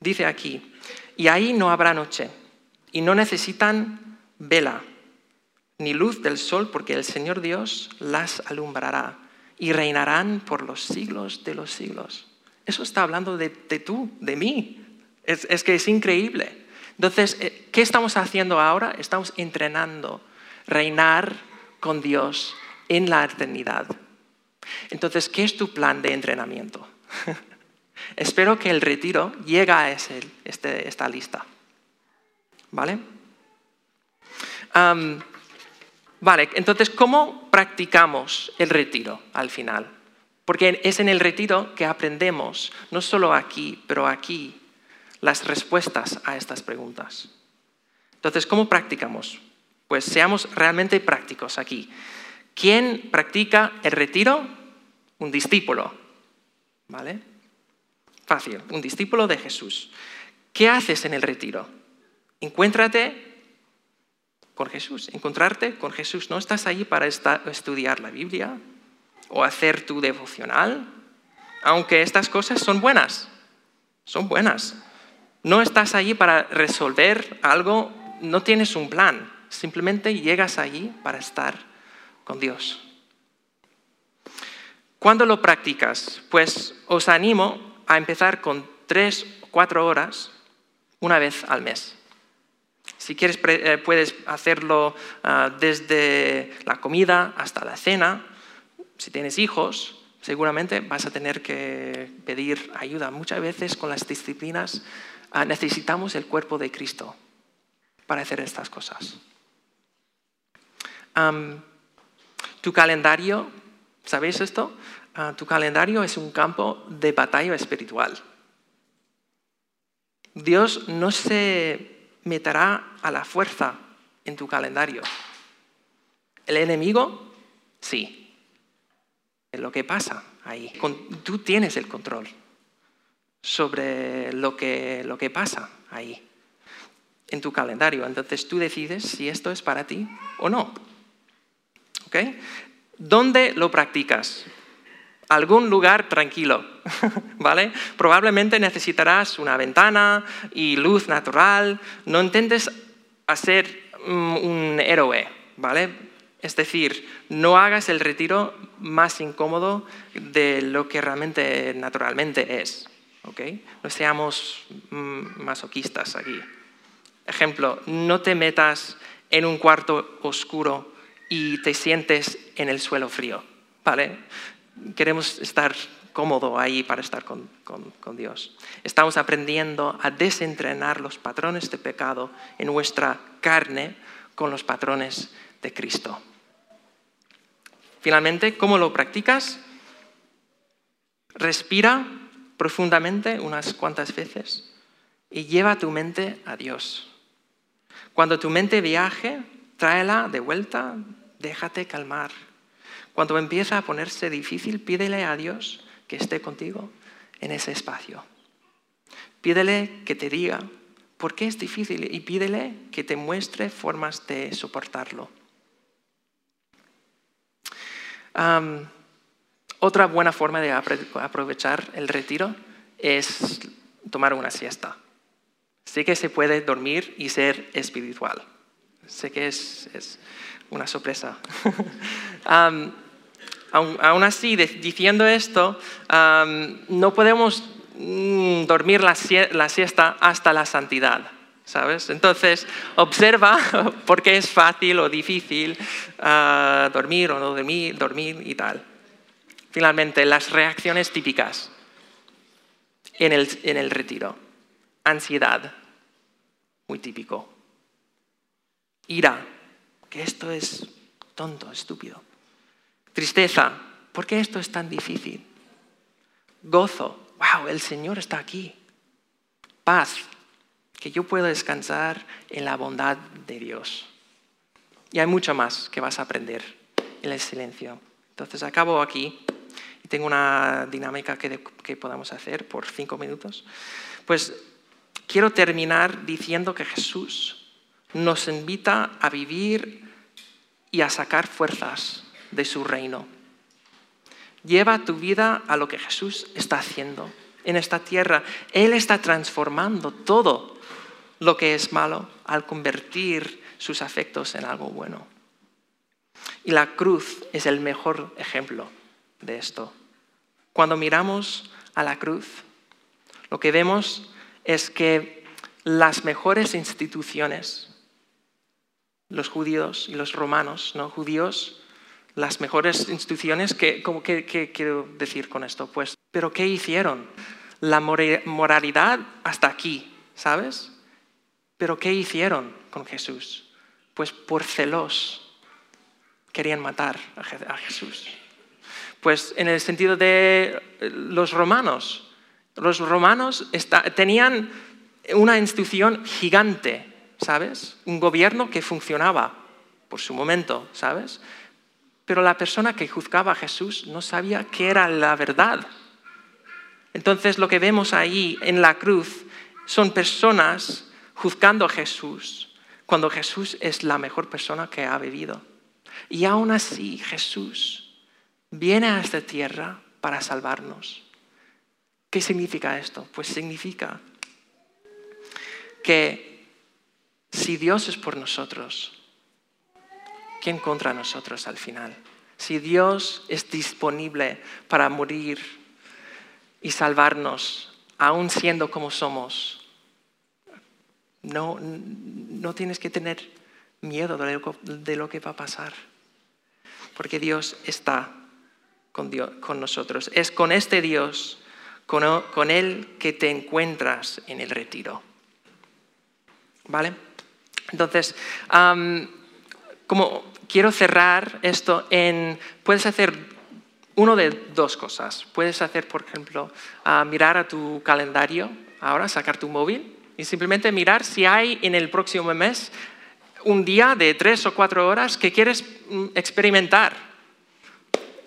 Dice 0.00 0.26
aquí, 0.26 0.74
y 1.16 1.28
ahí 1.28 1.52
no 1.52 1.70
habrá 1.70 1.94
noche, 1.94 2.30
y 2.92 3.00
no 3.00 3.14
necesitan 3.14 4.18
vela 4.38 4.82
ni 5.78 5.94
luz 5.94 6.22
del 6.22 6.38
sol, 6.38 6.70
porque 6.70 6.94
el 6.94 7.04
Señor 7.04 7.40
Dios 7.40 7.90
las 7.98 8.40
alumbrará 8.46 9.18
y 9.58 9.72
reinarán 9.72 10.40
por 10.40 10.62
los 10.62 10.82
siglos 10.82 11.44
de 11.44 11.54
los 11.54 11.70
siglos. 11.70 12.26
Eso 12.66 12.82
está 12.82 13.02
hablando 13.02 13.36
de, 13.36 13.48
tú, 13.48 14.10
de 14.20 14.36
mí. 14.36 14.80
Es, 15.24 15.64
que 15.64 15.74
es 15.74 15.88
increíble. 15.88 16.63
Entonces, 16.96 17.36
eh, 17.40 17.68
¿qué 17.72 17.82
estamos 17.82 18.16
haciendo 18.16 18.60
ahora? 18.60 18.94
Estamos 18.98 19.32
entrenando, 19.36 20.20
reinar 20.66 21.36
con 21.80 22.00
Dios 22.00 22.54
en 22.88 23.10
la 23.10 23.24
eternidad. 23.24 23.86
Entonces, 24.90 25.28
¿qué 25.28 25.44
es 25.44 25.56
tu 25.56 25.72
plan 25.72 26.02
de 26.02 26.12
entrenamiento? 26.12 26.86
Espero 28.16 28.58
que 28.58 28.70
el 28.70 28.80
retiro 28.80 29.32
llegue 29.44 29.72
a 29.72 29.90
ese, 29.90 30.20
este, 30.44 30.88
esta 30.88 31.08
lista. 31.08 31.44
¿Vale? 32.70 32.98
Vale, 36.24 36.48
entonces, 36.54 36.90
¿cómo 36.90 37.50
practicamos 37.50 38.52
el 38.58 38.70
retiro 38.70 39.20
al 39.34 39.50
final? 39.50 39.88
Porque 40.44 40.80
es 40.82 40.98
en 40.98 41.08
el 41.08 41.20
retiro 41.20 41.74
que 41.74 41.84
aprendemos, 41.84 42.72
no 42.90 43.00
solo 43.00 43.32
aquí, 43.32 43.82
pero 43.86 44.06
aquí, 44.06 44.58
las 45.24 45.46
respuestas 45.46 46.20
a 46.26 46.36
estas 46.36 46.60
preguntas. 46.62 47.30
Entonces, 48.16 48.46
¿cómo 48.46 48.68
practicamos? 48.68 49.40
Pues 49.88 50.04
seamos 50.04 50.54
realmente 50.54 51.00
prácticos 51.00 51.56
aquí. 51.56 51.90
¿Quién 52.52 53.08
practica 53.10 53.72
el 53.82 53.92
retiro? 53.92 54.46
Un 55.18 55.30
discípulo. 55.30 55.94
¿Vale? 56.88 57.20
Fácil, 58.26 58.60
un 58.68 58.82
discípulo 58.82 59.26
de 59.26 59.38
Jesús. 59.38 59.90
¿Qué 60.52 60.68
haces 60.68 61.06
en 61.06 61.14
el 61.14 61.22
retiro? 61.22 61.66
Encuéntrate 62.42 63.40
con 64.54 64.68
Jesús, 64.68 65.08
encontrarte 65.14 65.76
con 65.76 65.90
Jesús. 65.90 66.28
No 66.28 66.36
estás 66.36 66.66
ahí 66.66 66.84
para 66.84 67.06
estudiar 67.06 68.00
la 68.00 68.10
Biblia 68.10 68.58
o 69.30 69.42
hacer 69.42 69.86
tu 69.86 70.02
devocional, 70.02 70.86
aunque 71.62 72.02
estas 72.02 72.28
cosas 72.28 72.60
son 72.60 72.82
buenas, 72.82 73.28
son 74.04 74.28
buenas. 74.28 74.76
No 75.44 75.60
estás 75.60 75.94
allí 75.94 76.14
para 76.14 76.44
resolver 76.44 77.38
algo, 77.42 77.92
no 78.22 78.42
tienes 78.42 78.76
un 78.76 78.88
plan, 78.88 79.30
simplemente 79.50 80.14
llegas 80.14 80.56
allí 80.56 80.90
para 81.02 81.18
estar 81.18 81.54
con 82.24 82.40
Dios. 82.40 82.82
¿Cuándo 84.98 85.26
lo 85.26 85.42
practicas? 85.42 86.22
Pues 86.30 86.74
os 86.86 87.10
animo 87.10 87.76
a 87.86 87.98
empezar 87.98 88.40
con 88.40 88.66
tres 88.86 89.26
o 89.42 89.48
cuatro 89.48 89.86
horas 89.86 90.30
una 91.00 91.18
vez 91.18 91.44
al 91.46 91.60
mes. 91.60 91.94
Si 92.96 93.14
quieres, 93.14 93.38
eh, 93.46 93.76
puedes 93.76 94.14
hacerlo 94.24 94.94
ah, 95.22 95.50
desde 95.60 96.56
la 96.64 96.80
comida 96.80 97.34
hasta 97.36 97.66
la 97.66 97.76
cena. 97.76 98.24
Si 98.96 99.10
tienes 99.10 99.38
hijos, 99.38 100.02
seguramente 100.22 100.80
vas 100.80 101.04
a 101.04 101.10
tener 101.10 101.42
que 101.42 102.10
pedir 102.24 102.72
ayuda. 102.74 103.10
Muchas 103.10 103.42
veces 103.42 103.76
con 103.76 103.90
las 103.90 104.08
disciplinas 104.08 104.82
necesitamos 105.42 106.14
el 106.14 106.26
cuerpo 106.26 106.58
de 106.58 106.70
Cristo 106.70 107.16
para 108.06 108.22
hacer 108.22 108.38
estas 108.38 108.70
cosas. 108.70 109.16
tu 112.60 112.72
calendario, 112.72 113.50
¿sabéis 114.04 114.40
esto? 114.40 114.76
Ah, 115.14 115.34
tu 115.36 115.44
calendario 115.44 116.04
es 116.04 116.16
un 116.16 116.30
campo 116.30 116.84
de 116.88 117.12
batalla 117.12 117.54
espiritual. 117.54 118.16
Dios 120.34 120.88
no 120.88 121.10
se 121.10 122.08
meterá 122.24 122.96
a 123.02 123.10
la 123.10 123.24
fuerza 123.24 123.74
en 124.24 124.36
tu 124.36 124.46
calendario. 124.46 125.02
El 126.46 126.56
enemigo, 126.56 127.34
sí. 127.80 128.36
Es 129.50 129.60
lo 129.60 129.70
que 129.70 129.84
pasa 129.84 130.24
ahí. 130.44 130.72
Tú 131.22 131.38
tienes 131.38 131.76
el 131.76 131.86
control 131.86 132.28
sobre 133.44 134.32
lo 134.32 134.56
que, 134.56 135.02
lo 135.04 135.18
que 135.18 135.28
pasa 135.28 135.68
ahí, 135.90 136.26
en 137.28 137.42
tu 137.42 137.52
calendario. 137.52 138.06
Entonces 138.06 138.48
tú 138.48 138.58
decides 138.58 139.04
si 139.04 139.28
esto 139.28 139.50
es 139.50 139.60
para 139.60 139.86
ti 139.86 140.08
o 140.38 140.48
no. 140.48 140.72
¿Ok? 142.06 142.16
¿Dónde 142.96 143.52
lo 143.52 143.70
practicas? 143.70 144.46
algún 145.28 145.70
lugar 145.70 146.08
tranquilo, 146.10 146.64
¿vale? 147.38 147.72
Probablemente 147.96 148.60
necesitarás 148.60 149.38
una 149.38 149.56
ventana 149.56 150.22
y 150.52 150.76
luz 150.76 151.08
natural. 151.08 151.80
No 152.04 152.20
intentes 152.20 152.70
hacer 153.26 153.84
mm, 154.06 154.36
un 154.36 154.80
héroe, 154.84 155.26
¿vale? 155.56 155.88
Es 156.42 156.56
decir, 156.56 157.08
no 157.30 157.56
hagas 157.56 157.88
el 157.88 158.00
retiro 158.00 158.54
más 158.78 159.20
incómodo 159.22 159.86
de 160.12 160.60
lo 160.60 160.88
que 160.88 161.00
realmente 161.00 161.72
naturalmente 161.74 162.60
es, 162.60 162.86
¿ok? 163.24 163.40
No 163.82 163.90
seamos 163.90 164.64
mm, 164.90 165.42
masoquistas 165.42 166.16
aquí. 166.16 166.40
Ejemplo, 167.26 167.80
no 167.86 168.20
te 168.20 168.34
metas 168.34 168.96
en 169.30 169.44
un 169.44 169.58
cuarto 169.58 170.18
oscuro 170.22 170.92
y 171.28 171.60
te 171.62 171.74
sientes 171.74 172.38
en 172.56 172.68
el 172.68 172.80
suelo 172.80 173.08
frío, 173.08 173.42
¿vale? 173.84 174.18
Queremos 174.94 175.38
estar 175.38 175.74
cómodo 176.12 176.58
ahí 176.58 176.82
para 176.82 177.00
estar 177.00 177.24
con, 177.24 177.50
con, 177.64 178.16
Dios. 178.16 178.56
Estamos 178.84 179.16
aprendiendo 179.16 179.98
a 180.00 180.10
desentrenar 180.10 181.00
los 181.00 181.18
patrones 181.18 181.70
de 181.70 181.78
pecado 181.78 182.30
en 182.58 182.66
nuestra 182.66 183.18
carne 183.40 183.96
con 184.34 184.50
los 184.50 184.62
patrones 184.62 185.34
de 185.60 185.72
Cristo. 185.72 186.20
Finalmente, 188.00 188.56
¿cómo 188.56 188.78
lo 188.78 188.92
practicas? 188.92 189.58
Respira 191.34 192.06
profundamente 192.56 193.40
unas 193.40 193.74
cuantas 193.74 194.14
veces 194.14 194.70
y 195.30 195.46
lleva 195.46 195.78
tu 195.78 195.90
mente 195.90 196.40
a 196.44 196.56
Dios. 196.56 197.10
Cuando 198.12 198.38
tu 198.38 198.50
mente 198.50 198.80
viaje, 198.80 199.42
tráela 199.76 200.28
de 200.30 200.40
vuelta, 200.40 200.96
déjate 201.40 201.86
calmar. 201.86 202.30
Cuando 203.12 203.38
empieza 203.38 203.78
a 203.78 203.82
ponerse 203.82 204.30
difícil, 204.30 204.80
pídele 204.80 205.24
a 205.24 205.36
Dios 205.36 205.84
que 206.06 206.16
esté 206.16 206.40
contigo 206.40 206.90
en 207.40 207.50
ese 207.50 207.72
espacio. 207.72 208.24
Pídele 209.40 210.02
que 210.04 210.14
te 210.14 210.28
diga 210.28 210.60
por 211.16 211.34
qué 211.34 211.46
es 211.46 211.58
difícil 211.58 212.14
y 212.14 212.20
pídele 212.20 212.74
que 212.90 213.04
te 213.04 213.16
muestre 213.16 213.70
formas 213.70 214.26
de 214.26 214.52
soportarlo. 214.52 215.28
Otra 219.84 220.06
buena 220.06 220.32
forma 220.32 220.62
de 220.62 220.72
aprovechar 220.72 221.84
el 221.94 222.08
retiro 222.08 222.54
es 222.98 223.60
tomar 224.10 224.32
una 224.32 224.50
siesta. 224.50 224.96
Sé 225.84 226.06
que 226.06 226.16
se 226.16 226.30
puede 226.30 226.62
dormir 226.62 227.14
y 227.18 227.28
ser 227.28 227.68
espiritual. 227.74 228.42
Sé 229.06 229.30
que 229.30 229.46
es, 229.46 230.18
una 230.70 230.86
sorpresa. 230.86 231.36
aún, 232.44 234.24
así, 234.24 234.56
diciendo 234.56 235.26
esto, 235.26 235.78
no 236.88 237.14
podemos 237.14 237.62
mm, 237.98 238.64
dormir 238.64 239.02
la, 239.02 239.14
siesta 239.14 240.16
hasta 240.18 240.52
la 240.54 240.64
santidad. 240.64 241.30
¿Sabes? 241.66 242.08
Entonces, 242.08 242.66
observa 242.96 243.58
por 244.06 244.22
qué 244.22 244.38
es 244.38 244.48
fácil 244.48 244.98
o 244.98 245.08
difícil 245.10 245.76
ah, 246.18 246.90
dormir 246.92 247.30
o 247.30 247.38
no 247.38 247.54
dormir, 247.54 247.96
dormir 247.98 248.42
y 248.44 248.54
tal. 248.54 248.93
Finalmente, 249.74 250.24
las 250.24 250.52
reacciones 250.52 251.10
típicas 251.10 251.68
en 253.14 253.32
el, 253.32 253.90
retiro. 253.90 254.36
Ansiedad, 255.02 255.74
muy 256.86 257.00
típico. 257.00 257.52
Ira, 259.08 259.44
que 260.08 260.22
esto 260.22 260.52
es 260.52 260.86
tonto, 261.34 261.72
estúpido. 261.72 262.22
Tristeza, 263.12 263.72
¿por 264.12 264.26
qué 264.26 264.38
esto 264.38 264.60
es 264.60 264.70
tan 264.70 264.88
difícil? 264.88 265.44
Gozo, 266.62 267.34
wow, 267.38 267.66
el 267.66 267.80
Señor 267.80 268.20
está 268.20 268.38
aquí. 268.38 268.76
Paz, 269.82 270.18
que 271.00 271.10
yo 271.10 271.24
puedo 271.24 271.46
descansar 271.46 272.24
en 272.48 272.64
la 272.64 272.76
bondad 272.76 273.16
de 273.16 273.58
Dios. 273.58 274.06
Y 275.10 275.18
hay 275.18 275.26
mucho 275.26 275.52
más 275.52 275.88
que 275.88 276.00
vas 276.00 276.20
a 276.20 276.22
aprender 276.22 276.62
en 277.22 277.32
el 277.32 277.40
silencio. 277.40 277.98
Entonces 278.30 278.62
acabo 278.62 279.02
aquí 279.02 279.43
y 280.04 280.08
tengo 280.08 280.26
una 280.26 280.86
dinámica 280.90 281.38
que, 281.38 281.60
que 281.82 281.96
podamos 281.96 282.32
hacer 282.32 282.68
por 282.68 282.86
cinco 282.86 283.16
minutos. 283.16 283.64
Pues 284.26 284.52
quiero 285.26 285.50
terminar 285.50 286.26
diciendo 286.26 286.74
que 286.74 286.84
Jesús 286.84 287.72
nos 288.12 288.46
invita 288.46 289.12
a 289.18 289.30
vivir 289.30 290.04
y 290.90 291.00
a 291.00 291.08
sacar 291.08 291.46
fuerzas 291.46 292.24
de 292.50 292.66
su 292.66 292.84
reino. 292.84 293.26
Lleva 294.62 295.04
tu 295.04 295.16
vida 295.16 295.62
a 295.66 295.76
lo 295.76 295.88
que 295.88 295.98
Jesús 295.98 296.48
está 296.54 296.78
haciendo 296.78 297.32
en 297.64 297.76
esta 297.76 297.98
tierra. 297.98 298.44
Él 298.72 298.92
está 298.92 299.22
transformando 299.22 300.12
todo 300.12 300.78
lo 301.40 301.56
que 301.56 301.74
es 301.74 301.92
malo 301.92 302.28
al 302.44 302.66
convertir 302.66 303.62
sus 303.78 304.02
afectos 304.02 304.54
en 304.54 304.66
algo 304.66 304.90
bueno. 304.90 305.26
Y 306.62 306.72
la 306.72 306.94
cruz 306.94 307.44
es 307.54 307.64
el 307.64 307.80
mejor 307.80 308.34
ejemplo 308.36 308.86
de 309.44 309.58
esto. 309.58 309.92
Cuando 310.72 310.96
miramos 310.96 311.70
a 311.94 312.02
la 312.02 312.18
cruz, 312.18 312.62
lo 313.50 313.60
que 313.60 313.72
vemos 313.72 314.28
es 314.64 314.90
que 314.90 315.44
las 315.84 316.24
mejores 316.24 316.74
instituciones, 316.74 317.90
los 319.28 319.48
judíos 319.48 320.08
y 320.08 320.14
los 320.14 320.32
romanos, 320.32 320.92
¿no? 320.94 321.10
Judíos, 321.10 321.80
las 322.34 322.60
mejores 322.60 323.08
instituciones, 323.08 323.74
que, 323.74 324.02
¿qué 324.24 324.72
quiero 324.74 325.08
decir 325.18 325.48
con 325.48 325.62
esto? 325.62 325.86
Pues, 325.86 326.16
¿pero 326.30 326.52
qué 326.52 326.66
hicieron? 326.66 327.28
La 327.80 328.00
moralidad 328.00 329.20
hasta 329.44 329.68
aquí, 329.68 330.12
¿sabes? 330.34 330.90
¿Pero 331.76 331.98
qué 331.98 332.12
hicieron 332.12 332.74
con 332.90 333.04
Jesús? 333.04 333.70
Pues 334.14 334.32
por 334.32 334.64
celos 334.64 335.58
querían 336.52 336.80
matar 336.80 337.18
a 337.36 337.76
Jesús. 337.76 338.26
Pues 339.24 339.54
en 339.56 339.68
el 339.68 339.80
sentido 339.80 340.18
de 340.18 340.82
eh, 341.00 341.08
los 341.08 341.52
romanos. 341.52 342.28
Los 342.76 342.98
romanos 342.98 343.70
tenían 344.14 344.70
una 345.32 345.56
institución 345.56 346.26
gigante, 346.26 347.10
¿sabes? 347.40 347.96
Un 348.04 348.20
gobierno 348.20 348.68
que 348.68 348.82
funcionaba 348.82 349.54
por 350.10 350.20
su 350.20 350.34
momento, 350.34 350.86
¿sabes? 350.92 351.40
Pero 352.26 352.42
la 352.42 352.58
persona 352.58 352.94
que 352.94 353.08
juzgaba 353.08 353.52
a 353.52 353.54
Jesús 353.54 354.06
no 354.08 354.20
sabía 354.20 354.64
qué 354.64 354.88
era 354.88 355.08
la 355.08 355.34
verdad. 355.36 355.86
Entonces 357.14 357.56
lo 357.56 357.66
que 357.66 357.78
vemos 357.78 358.12
ahí 358.12 358.58
en 358.60 358.82
la 358.82 358.98
cruz 358.98 359.46
son 359.86 360.10
personas 360.10 361.10
juzgando 361.32 361.86
a 361.86 361.88
Jesús 361.88 362.76
cuando 363.06 363.30
Jesús 363.30 363.78
es 363.80 364.02
la 364.02 364.18
mejor 364.18 364.50
persona 364.50 364.90
que 364.90 365.06
ha 365.06 365.16
vivido. 365.16 365.62
Y 366.28 366.44
aún 366.44 366.70
así 366.70 367.16
Jesús 367.16 368.03
viene 368.78 369.06
a 369.06 369.20
esta 369.20 369.40
tierra 369.40 370.00
para 370.20 370.40
salvarnos. 370.40 371.22
¿Qué 372.30 372.40
significa 372.40 372.98
esto? 372.98 373.26
Pues 373.32 373.46
significa 373.46 374.20
que 376.02 376.66
si 377.52 377.76
Dios 377.76 378.08
es 378.08 378.16
por 378.16 378.36
nosotros, 378.36 379.12
¿quién 380.60 380.78
contra 380.78 381.14
nosotros 381.14 381.68
al 381.68 381.76
final? 381.76 382.16
Si 382.56 382.78
Dios 382.78 383.44
es 383.48 383.70
disponible 383.70 384.60
para 384.88 385.08
morir 385.08 385.60
y 386.82 386.90
salvarnos, 386.90 387.92
aún 388.18 388.50
siendo 388.50 388.90
como 388.90 389.10
somos, 389.10 389.86
no, 391.42 391.78
no 391.80 392.74
tienes 392.74 392.98
que 392.98 393.10
tener 393.10 393.50
miedo 394.00 394.36
de 394.36 395.16
lo 395.16 395.28
que 395.28 395.40
va 395.40 395.52
a 395.52 395.56
pasar, 395.56 395.92
porque 397.16 397.38
Dios 397.38 397.76
está 397.84 398.43
con, 399.14 399.80
nosotros. 399.80 400.28
Es 400.34 400.50
con 400.50 400.72
este 400.72 401.00
Dios, 401.00 401.58
con, 402.04 402.42
con 402.52 402.70
Él 402.70 403.14
que 403.20 403.32
te 403.32 403.48
encuentras 403.48 404.42
en 404.48 404.60
el 404.60 404.70
retiro. 404.70 405.22
¿Vale? 406.88 407.14
Entonces, 407.92 408.34
como 410.06 410.44
quiero 410.68 410.90
cerrar 410.90 411.60
esto 411.62 412.06
en, 412.10 412.58
puedes 412.82 413.06
hacer 413.06 413.32
uno 414.16 414.34
de 414.34 414.50
dos 414.74 414.96
cosas. 414.96 415.44
Puedes 415.52 415.80
hacer, 415.80 416.08
por 416.08 416.22
ejemplo, 416.22 416.72
mirar 417.26 417.56
a 417.56 417.68
tu 417.68 418.02
calendario 418.02 418.68
ahora, 419.00 419.28
sacar 419.28 419.58
tu 419.58 419.68
móvil 419.68 420.16
y 420.36 420.44
simplemente 420.44 420.90
mirar 420.90 421.22
si 421.22 421.46
hay 421.46 421.78
en 421.82 421.94
el 421.94 422.10
próximo 422.10 422.52
mes 422.52 422.90
un 423.62 423.84
día 423.84 424.16
de 424.16 424.34
tres 424.34 424.66
o 424.66 424.74
cuatro 424.74 425.06
horas 425.06 425.38
que 425.38 425.52
quieres 425.52 425.84
mm, 426.10 426.26
experimentar 426.34 427.33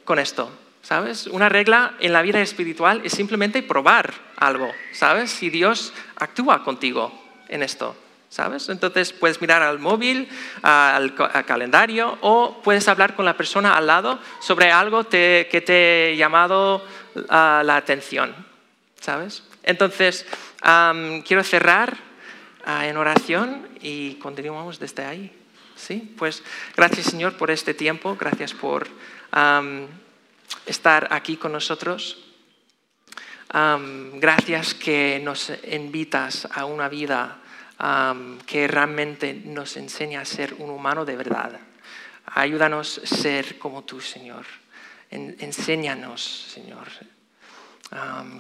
con 0.08 0.20
esto, 0.20 0.50
¿sabes? 0.82 1.28
Una 1.28 1.50
regla 1.50 1.96
en 2.00 2.14
la 2.14 2.22
vida 2.22 2.42
espiritual 2.42 3.02
es 3.04 3.12
simplemente 3.12 3.62
probar 3.62 4.14
algo, 4.38 4.72
¿sabes? 4.94 5.30
Si 5.30 5.50
Dios 5.50 5.94
actúa 6.16 6.64
contigo 6.64 7.12
en 7.50 7.62
esto, 7.62 7.94
¿sabes? 8.30 8.70
Entonces 8.70 9.12
puedes 9.12 9.42
mirar 9.42 9.62
al 9.62 9.80
móvil, 9.80 10.30
al, 10.62 11.14
calendario 11.46 12.18
o 12.22 12.62
puedes 12.64 12.88
hablar 12.88 13.16
con 13.16 13.26
la 13.26 13.36
persona 13.36 13.76
al 13.76 13.86
lado 13.86 14.18
sobre 14.40 14.72
algo 14.72 15.10
que 15.10 15.64
te 15.66 16.14
ha 16.14 16.16
llamado 16.16 16.86
ah, 17.28 17.62
la 17.66 17.76
atención, 17.76 18.34
¿sabes? 19.02 19.44
Entonces, 19.64 20.26
quiero 21.26 21.44
cerrar 21.44 21.98
ah, 22.64 22.88
en 22.88 22.96
oración 22.96 23.68
y 23.82 24.14
continuamos 24.16 24.80
desde 24.80 25.04
ahí. 25.04 25.34
¿Sí? 25.76 26.16
Pues 26.18 26.42
gracias 26.76 27.06
Señor 27.06 27.38
por 27.38 27.52
este 27.52 27.76
tiempo, 27.76 28.18
gracias 28.20 28.52
por 28.52 28.88
estar 30.66 31.08
aquí 31.12 31.38
con 31.38 31.52
nosotros. 31.52 32.24
gracias 33.50 34.74
que 34.74 35.20
nos 35.24 35.52
invitas 35.72 36.48
a 36.52 36.66
una 36.66 36.90
vida 36.90 37.40
que 38.46 38.68
realmente 38.68 39.34
nos 39.34 39.78
enseña 39.78 40.22
a 40.22 40.26
ser 40.26 40.56
un 40.56 40.70
humano 40.70 41.06
de 41.06 41.16
verdad. 41.16 41.60
Ayúdanos 42.26 43.00
a 43.04 43.08
ser 43.08 43.58
como 43.58 43.84
tú, 43.84 44.02
Señor. 44.02 44.46
enséñanos, 45.10 46.22
Señor, 46.22 46.88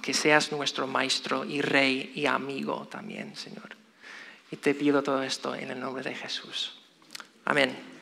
que 0.02 0.14
seas 0.14 0.52
nuestro 0.52 0.88
maestro 0.88 1.46
y 1.46 1.62
rey 1.62 2.12
y 2.16 2.26
amigo 2.26 2.88
también, 2.88 3.36
Señor. 3.36 3.76
Y 4.52 4.58
te 4.58 4.74
pido 4.74 5.04
todo 5.04 5.24
esto 5.24 5.56
en 5.56 5.72
el 5.72 5.80
nombre 5.80 6.04
de 6.04 6.16
Jesús. 6.16 6.80
Amén. 7.46 7.97